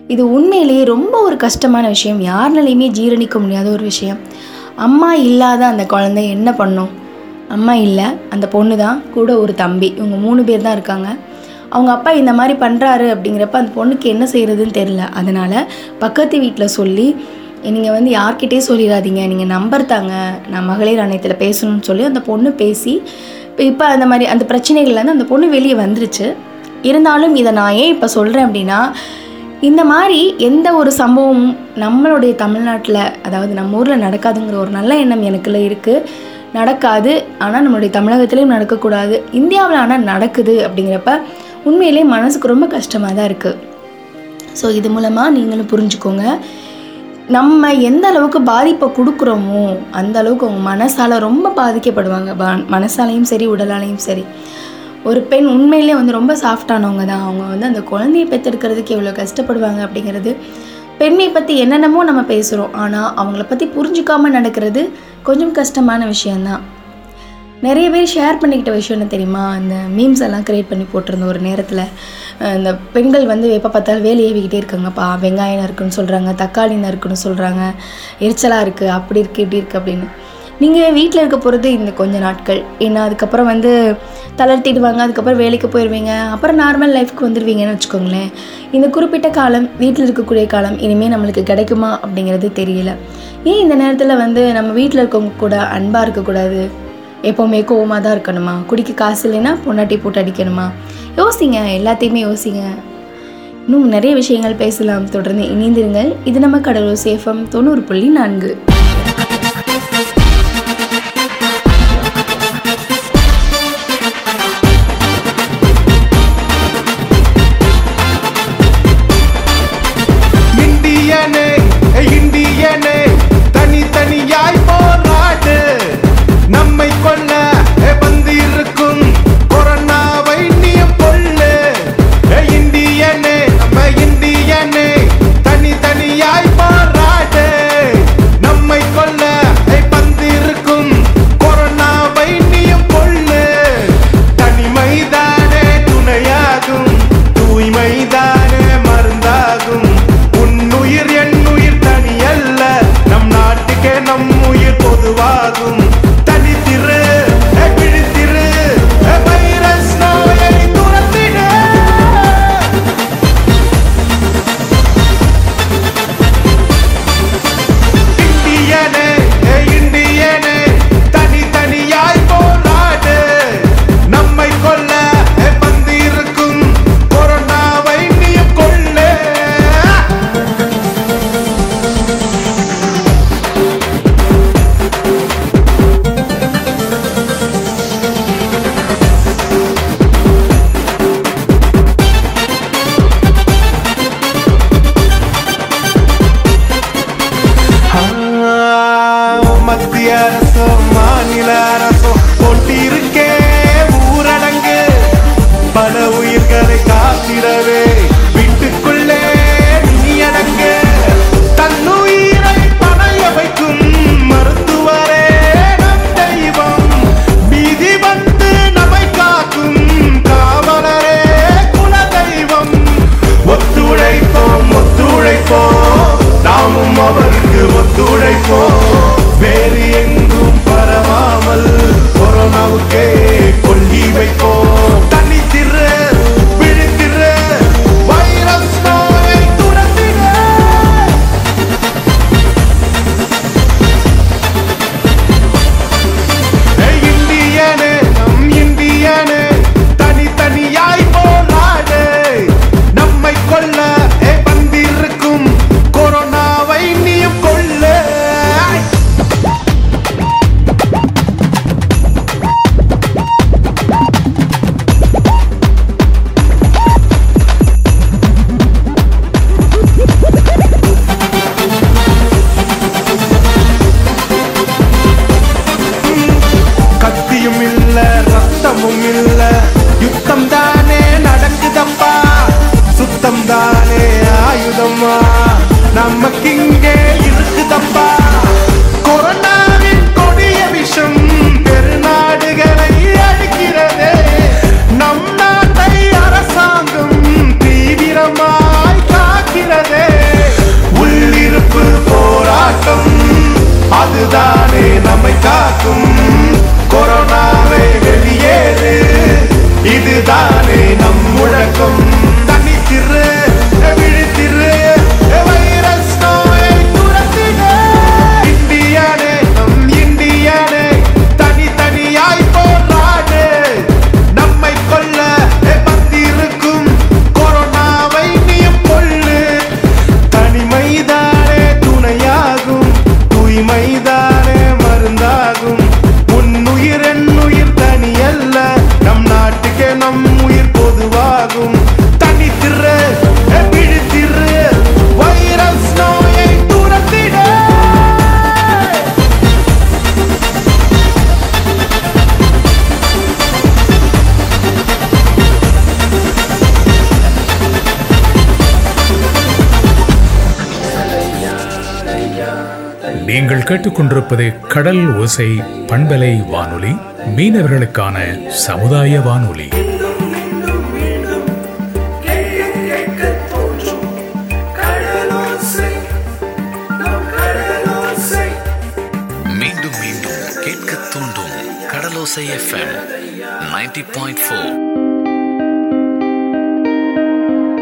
[0.08, 2.22] இது உண்மையிலேயே ரொம்ப ஒரு கஷ்டமான விஷயம்.
[2.22, 4.20] யாருனாலையுமே ஜீரணிக்க முடியாத ஒரு விஷயம்.
[4.84, 6.92] அம்மா இல்லாத அந்த குழந்தை என்ன பண்ணும்?
[7.56, 9.90] அம்மா இல்லை அந்த பொண்ணு தான் கூட ஒரு தம்பி.
[10.00, 11.10] இவங்க மூணு பேர் தான் இருக்காங்க.
[11.70, 15.68] அவங்க அப்பா இந்த மாதிரி பண்ணுறாரு அப்படிங்கிறப்ப அந்த பொண்ணுக்கு என்ன செய்கிறதுன்னு தெரில அதனால்
[16.00, 17.16] பக்கத்து வீட்டில் சொல்லி
[17.76, 19.22] நீங்கள் வந்து யார்கிட்டே சொல்லிடாதீங்க.
[19.28, 20.14] நீங்கள் நம்பர் தாங்க.
[20.52, 22.94] நான் மகளிர் ஆணையத்தில் பேசணும்னு சொல்லி அந்த பொண்ணு பேசி
[23.70, 26.28] இப்போ அந்த மாதிரி அந்த பிரச்சனைகள்லேருந்து அந்த பொண்ணு வெளியே வந்துருச்சு.
[26.82, 28.80] இருந்தாலும் இதை நான் ஏன் இப்போ சொல்கிறேன் அப்படின்னா
[29.62, 35.60] இந்த மாதிரி எந்த ஒரு சம்பவமும் நம்மளுடைய தமிழ்நாட்டில் அதாவது நம்ம ஊரில் நடக்காதுங்கிற ஒரு நல்ல எண்ணம் எனக்குள்ள
[35.68, 36.04] இருக்குது
[36.58, 37.14] நடக்காது.
[37.40, 39.16] ஆனால் நம்மளுடைய தமிழகத்திலையும் நடக்கக்கூடாது.
[39.40, 41.14] இந்தியாவில் ஆனால் நடக்குது அப்படிங்கிறப்ப
[41.70, 43.62] உண்மையிலே மனசுக்கு ரொம்ப கஷ்டமாக தான் இருக்குது
[44.60, 46.26] ஸோ இது மூலமாக நீங்களும் புரிஞ்சுக்கோங்க.
[47.36, 49.64] நம்ம எந்த அளவுக்கு பாதிப்பை கொடுக்குறோமோ
[50.00, 52.32] அந்த அளவுக்கு அவங்க மனசால் ரொம்ப பாதிக்கப்படுவாங்க.
[52.76, 54.26] மனசாலையும் சரி உடலாலையும் சரி.
[55.10, 57.26] ஒரு பெண் உண்மையிலே வந்து ரொம்ப சாஃப்டானவங்க தான்.
[57.28, 60.32] அவங்க வந்து அந்த குழந்தையை பெற்றெடுக்கிறதுக்கு எவ்வளோ கஷ்டப்படுவாங்க அப்படிங்கிறது
[61.00, 64.82] பெண்மை பற்றி என்னென்னமோ நம்ம பேசுகிறோம் ஆனால் அவங்கள பற்றி புரிஞ்சுக்காம நடக்கிறது
[65.30, 66.64] கொஞ்சம் கஷ்டமான விஷயந்தான்
[67.66, 69.44] நிறைய பேர் ஷேர் பண்ணிக்கிட்ட விஷயம் என்ன தெரியுமா?
[69.58, 71.84] அந்த மீம்ஸ் எல்லாம் க்ரியேட் பண்ணி போட்டிருந்த ஒரு நேரத்தில்
[72.58, 77.62] இந்த பெண்கள் வந்து எப்போ பார்த்தாலும் வேலை ஏவிக்கிட்டே இருக்காங்கப்பா வெங்காயம் நறுக்குன்னு சொல்கிறாங்க தக்காளி நறுக்குன்னு சொல்கிறாங்க
[78.26, 80.08] எரிச்சலாக இருக்குது அப்படி இருக்குது இப்படி இருக்குது அப்படின்னு.
[80.64, 82.60] நீங்கள் வீட்டில் இருக்க போகிறது இந்த கொஞ்சம் நாட்கள்.
[82.86, 83.72] ஏன்னா அதுக்கப்புறம் வந்து
[84.40, 88.30] தளர்த்திடுவாங்க அதுக்கப்புறம் வேலைக்கு போயிடுவீங்க அப்புறம் நார்மல் லைஃப்க்கு வந்துடுவீங்கன்னு வச்சுக்கோங்களேன்.
[88.72, 92.94] இந்த குறிப்பிட்ட காலம் வீட்டில் இருக்கக்கூடிய காலம் இனிமேல் நம்மளுக்கு கிடைக்குமா அப்படிங்கிறது தெரியல.
[93.44, 96.62] ஏன் இந்த நேரத்தில் வந்து நம்ம வீட்டில் இருக்கவங்க கூட அன்பாக இருக்கக்கூடாது?
[97.30, 98.56] எப்போவுமே கோவமாக தான் இருக்கணுமா?
[98.66, 100.68] குடிக்க காசு இல்லைன்னா பொண்டாட்டி போட்டு அடிக்கணுமா?
[101.22, 102.64] யோசிங்க எல்லாத்தையுமே யோசிங்க.
[103.66, 105.10] இன்னும் நிறைய விஷயங்கள் பேசலாம்.
[105.10, 106.12] தொடர்ந்து இணைந்திருங்கள்.
[106.32, 108.52] இது நம்ம கடலூர் சேஃபம் தொண்ணூறு புள்ளி நான்கு.
[363.36, 365.50] நீங்கள் கேட்டுக்கொண்டிருப்பது கடல் ஓசை
[365.88, 366.94] பண்பலை வானொலி
[367.36, 368.16] மீனவர்களுக்கான
[368.50, 369.68] சமுதாய வானொலி.
[379.60, 381.54] மீண்டும் மீண்டும் கேட்க தூண்டும்
[381.92, 382.94] கடலோசை எஃப்எம்
[383.66, 384.72] 90.4 பாயிண்ட் ஃபோர்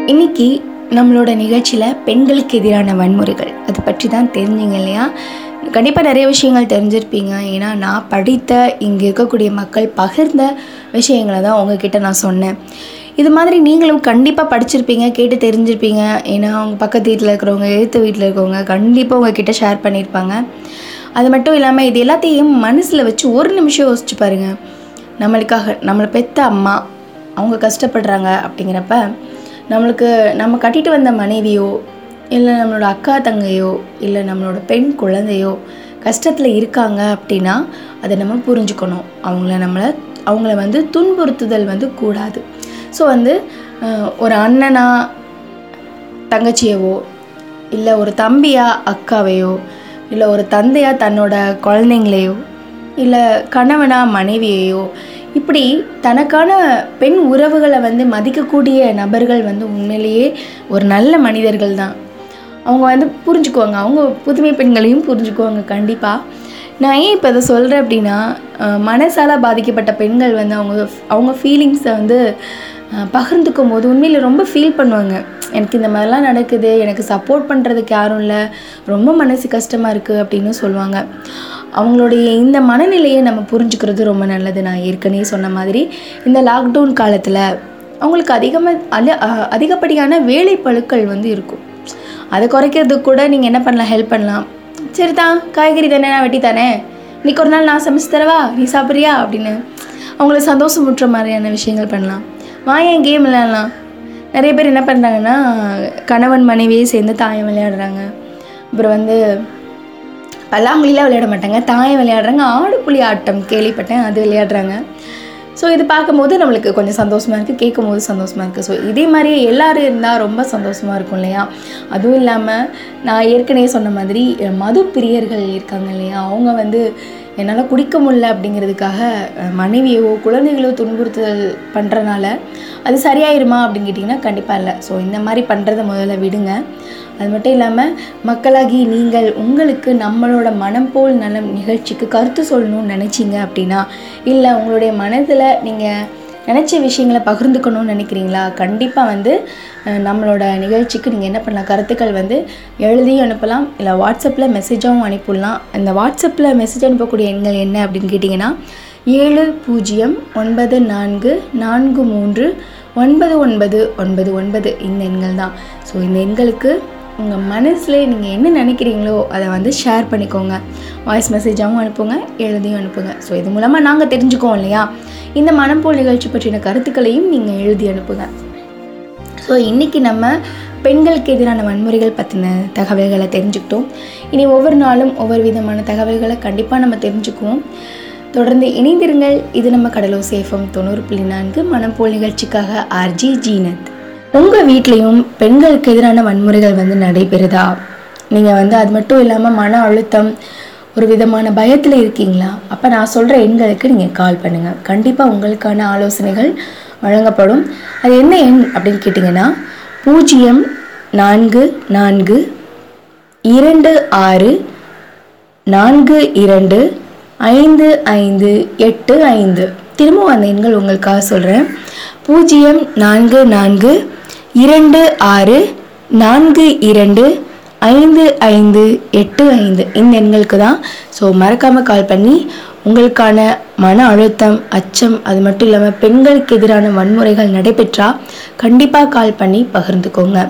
[0.06, 0.48] இன்னைக்கு
[0.90, 5.04] நம்மளோட நிகழ்ச்சியில் பெண்களுக்கு எதிரான வன்முறைகள் அது பற்றி தான் தெரிஞ்சுங்க இல்லையா?
[5.76, 7.32] கண்டிப்பாக நிறைய விஷயங்கள் தெரிஞ்சிருப்பீங்க.
[7.54, 8.52] ஏன்னா நான் படித்த
[8.86, 10.44] இங்கே இருக்கக்கூடிய மக்கள் பகிர்ந்த
[10.98, 12.56] விஷயங்களை தான் உங்ககிட்ட நான் சொன்னேன்.
[13.20, 16.02] இது மாதிரி நீங்களும் கண்டிப்பாக படிச்சிருப்பீங்க கேட்டு தெரிஞ்சிருப்பீங்க.
[16.34, 20.34] ஏன்னா அவங்க பக்கத்து வீட்டில் இருக்கிறவங்க எழுத்து வீட்டில் இருக்கிறவங்க கண்டிப்பாக உங்ககிட்ட ஷேர் பண்ணியிருப்பாங்க.
[21.18, 24.48] அது மட்டும் இல்லாமல் இது எல்லாத்தையும் மனசில் வச்சு ஒரு நிமிஷம் யோசிச்சு பாருங்க.
[25.22, 26.74] நம்மளுக்காக நம்மளை பெத்த அம்மா
[27.38, 28.96] அவங்க கஷ்டப்படுறாங்க அப்படிங்கிறப்ப
[29.72, 30.08] நம்மளுக்கு
[30.40, 31.68] நம்ம கட்டிட்டு வந்த மனைவியோ
[32.36, 35.52] இல்லை நம்மளோட அக்கா தங்கையோ இல்லை நம்மளோட பெண் குழந்தையோ
[36.04, 37.54] கஷ்டத்தில் இருக்காங்க அப்படின்னா
[38.02, 39.06] அதை நம்ம புரிஞ்சுக்கணும்.
[39.28, 39.88] அவங்கள நம்மளை
[40.30, 42.40] அவங்கள வந்து துன்புறுத்துதல் வந்து கூடாது.
[42.98, 43.32] ஸோ வந்து
[44.18, 44.84] ஒரு அண்ணனா
[46.32, 46.94] தங்கச்சியவோ
[47.70, 49.58] இல்லை ஒரு தம்பியா அக்காவையோ
[50.10, 51.34] இல்லை ஒரு தந்தையா தன்னோட
[51.66, 52.34] குழந்தைங்களையோ
[52.96, 53.22] இல்லை
[53.56, 54.82] கணவனா மனைவியையோ
[55.38, 55.62] இப்படி
[56.00, 56.50] தனக்கான
[56.98, 60.26] பெண் உறவுகளை வந்து மதிக்கக்கூடிய நபர்கள் வந்து உண்மையிலேயே
[60.68, 61.94] ஒரு நல்ல மனிதர்கள் தான்.
[62.68, 63.76] அவங்க வந்து புரிஞ்சுக்குவாங்க.
[63.84, 66.20] அவங்க புதுமை பெண்களையும் புரிஞ்சுக்குவாங்க கண்டிப்பாக
[66.82, 68.16] நான் ஏன் இப்போ இதை சொல்கிறேன் அப்படின்னா
[68.90, 70.74] மனசால் பாதிக்கப்பட்ட பெண்கள் வந்து அவங்க
[71.14, 72.16] அவங்க ஃபீலிங்ஸை வந்து
[73.14, 75.14] பகிர்ந்துக்கும் போது உண்மையில் ரொம்ப ஃபீல் பண்ணுவாங்க.
[75.56, 78.40] எனக்கு இந்த மாதிரிலாம் நடக்குது எனக்கு சப்போர்ட் பண்ணுறதுக்கு யாரும் இல்லை
[78.92, 80.98] ரொம்ப மனசு கஷ்டமாக இருக்குது அப்படின்னு சொல்லுவாங்க.
[81.80, 84.62] அவங்களுடைய இந்த மனநிலையை நம்ம புரிஞ்சுக்கிறது ரொம்ப நல்லது.
[84.68, 85.82] நான் ஏற்கனவே சொன்ன மாதிரி
[86.30, 87.42] இந்த லாக்டவுன் காலத்தில்
[88.02, 89.18] அவங்களுக்கு அதிகமாக
[89.56, 91.64] அதிகப்படியான வேலை பழுக்கள் வந்து இருக்கும்.
[92.34, 93.92] அதை குறைக்கிறதுக்கு கூட நீங்கள் என்ன பண்ணலாம்?
[93.92, 94.46] ஹெல்ப் பண்ணலாம்.
[94.90, 96.82] சரி தான் காய்கறி தானே நான் வெட்டி தானே
[97.16, 98.38] இன்னைக்கு ஒரு நாள் நான் சமைச்சு தரவா?
[98.56, 99.12] நீ சாப்பிட்றியா?
[99.22, 99.52] அப்படின்னு.
[100.18, 102.22] அவங்கள சந்தோஷமுற்ற மாதிரியான விஷயங்கள் பண்ணலாம்.
[102.66, 103.70] வாயன் கேம் விளையாடலாம்?
[104.32, 105.34] நிறைய பேர் என்ன பண்ணுறாங்கன்னா
[106.04, 108.00] கணவன் மனைவியே சேர்ந்து தாயம் விளையாடுறாங்க.
[108.70, 109.40] அப்புறம் வந்து
[110.50, 111.64] பல்லாங்குழிலாம் விளையாட மாட்டாங்க.
[111.64, 112.38] தாயம் விளையாடுறாங்க.
[112.38, 114.04] ஆடு புலி ஆட்டம் கேள்விப்பட்டேன்.
[114.04, 114.74] அது விளையாடுறாங்க.
[115.60, 119.86] ஸோ இது பார்க்கும்போது நம்மளுக்கு கொஞ்சம் சந்தோஷமாக இருக்குது கேட்கும் போது சந்தோஷமாக இருக்குது ஸோ இதே மாதிரியே எல்லாரும்
[119.88, 121.42] இருந்தால் ரொம்ப சந்தோஷமாக இருக்கும் இல்லையா?
[121.96, 122.70] அதுவும் இல்லாமல்
[123.08, 124.24] நான் ஏற்கனவே சொன்ன மாதிரி
[124.62, 126.18] மது பிரியர்கள் இருக்காங்க இல்லையா?
[126.30, 126.80] அவங்க வந்து
[127.42, 128.98] என்னால் குடிக்க முடியல அப்படிங்கிறதுக்காக
[129.60, 131.40] மனைவியோ குழந்தைகளோ துன்புறுத்தல்
[131.76, 132.26] பண்ணுறனால
[132.88, 134.74] அது சரியாயிருமா அப்படின்னு கேட்டிங்கன்னா கண்டிப்பாக இல்லை.
[134.88, 136.52] ஸோ இந்த மாதிரி பண்ணுறத முதல்ல விடுங்க.
[137.18, 137.94] அது மட்டும் இல்லாமல்
[138.30, 143.80] மக்களாகி நீங்கள் உங்களுக்கு நம்மளோட மனம் போல் நலம் நிகழ்ச்சிக்கு கருத்து சொல்லணும்னு நினச்சிங்க அப்படின்னா
[144.32, 146.04] இல்லை உங்களுடைய மனதில் நீங்கள்
[146.48, 148.42] நினச்ச விஷயங்களை பகிர்ந்துக்கணும்னு நினைக்கிறீங்களா?
[148.60, 149.32] கண்டிப்பாக வந்து
[150.06, 151.68] நம்மளோட நிகழ்ச்சிக்கு நீங்கள் என்ன பண்ணலாம்?
[151.70, 152.36] கருத்துக்கள் வந்து
[152.86, 153.64] எழுதியும் அனுப்பலாம்.
[153.78, 155.60] இல்லை வாட்ஸ்அப்பில் மெசேஜாகவும் அனுப்பிடலாம்.
[155.76, 158.50] அந்த வாட்ஸ்அப்பில் மெசேஜ் அனுப்பக்கூடிய எண்கள் என்ன அப்படின்னு கேட்டிங்கன்னா
[159.22, 161.32] ஏழு பூஜ்ஜியம் ஒன்பது நான்கு
[161.64, 162.46] நான்கு மூன்று
[163.02, 165.54] ஒன்பது ஒன்பது ஒன்பது ஒன்பது இந்த எண்கள் தான்.
[165.88, 166.70] ஸோ இந்த எண்களுக்கு
[167.22, 170.54] உங்கள் மனசில் நீங்கள் என்ன நினைக்கிறீங்களோ அதை வந்து ஷேர் பண்ணிக்கோங்க.
[171.04, 172.14] வாய்ஸ் மெசேஜாகவும் அனுப்புங்க
[172.46, 173.12] எழுதியும் அனுப்புங்க.
[173.26, 174.82] ஸோ இது மூலமாக நாங்கள் தெரிஞ்சுக்குவோம் இல்லையா?
[175.40, 178.26] இந்த மனம்போல் நிகழ்ச்சி பற்றின கருத்துக்களையும் நீங்கள் எழுதி அனுப்புங்க.
[179.46, 180.32] ஸோ இன்றைக்கி நம்ம
[180.86, 182.46] பெண்களுக்கு எதிரான வன்முறைகள் பற்றின
[182.78, 183.86] தகவல்களை தெரிஞ்சுக்கிட்டோம்.
[184.34, 187.62] இனி ஒவ்வொரு நாளும் ஒவ்வொரு விதமான தகவல்களை கண்டிப்பாக நம்ம தெரிஞ்சுக்குவோம்.
[188.36, 189.38] தொடர்ந்து இணைந்திருங்கள்.
[189.60, 193.88] இது நம்ம கடலோ சேஃபம் தொண்ணூறு புள்ளி நான்கு மனப்போல் நிகழ்ச்சிக்காக ஆர்ஜி ஜீனத்.
[194.38, 197.64] உங்கள் வீட்லேயும் பெண்களுக்கு எதிரான வன்முறைகள் வந்து நடைபெறுதா?
[198.34, 200.30] நீங்கள் வந்து அது மட்டும் இல்லாமல் மன அழுத்தம்
[200.96, 202.48] ஒரு விதமான பயத்தில் இருக்கீங்களா?
[202.72, 206.50] அப்போ நான் சொல்கிற எண்களுக்கு நீங்கள் கால் பண்ணுங்கள் கண்டிப்பாக உங்களுக்கான ஆலோசனைகள்
[207.04, 207.62] வழங்கப்படும்.
[208.02, 209.46] அது என்ன எண் அப்படின்னு கேட்டிங்கன்னா
[210.04, 210.62] பூஜ்ஜியம்
[211.20, 211.62] நான்கு
[211.96, 212.38] நான்கு
[213.44, 213.92] இரண்டு
[214.26, 214.52] ஆறு
[215.66, 216.80] நான்கு இரண்டு
[217.56, 217.88] ஐந்து
[218.20, 218.50] ஐந்து
[218.88, 219.64] எட்டு ஐந்து.
[219.98, 221.64] திரும்பவும் அந்த எண்கள் உங்களுக்காக சொல்கிறேன்
[222.26, 223.92] பூஜ்ஜியம் நான்கு நான்கு
[224.62, 225.00] இரண்டு
[225.34, 225.56] ஆறு
[226.20, 227.22] நான்கு இரண்டு
[227.94, 228.24] ஐந்து
[228.56, 228.82] ஐந்து
[229.20, 230.78] எட்டு ஐந்து இந்த எண்களுக்கு தான்.
[231.16, 232.34] ஸோ மறக்காமல் கால் பண்ணி
[232.88, 233.38] உங்களுக்கான
[233.84, 238.18] மன அழுத்தம் அச்சம் அது மட்டும் இல்லாமல் பெண்களுக்கு எதிரான வன்முறைகள் நடைபெற்றால்
[238.62, 240.40] கண்டிப்பாக கால் பண்ணி பகிர்ந்துக்கோங்க.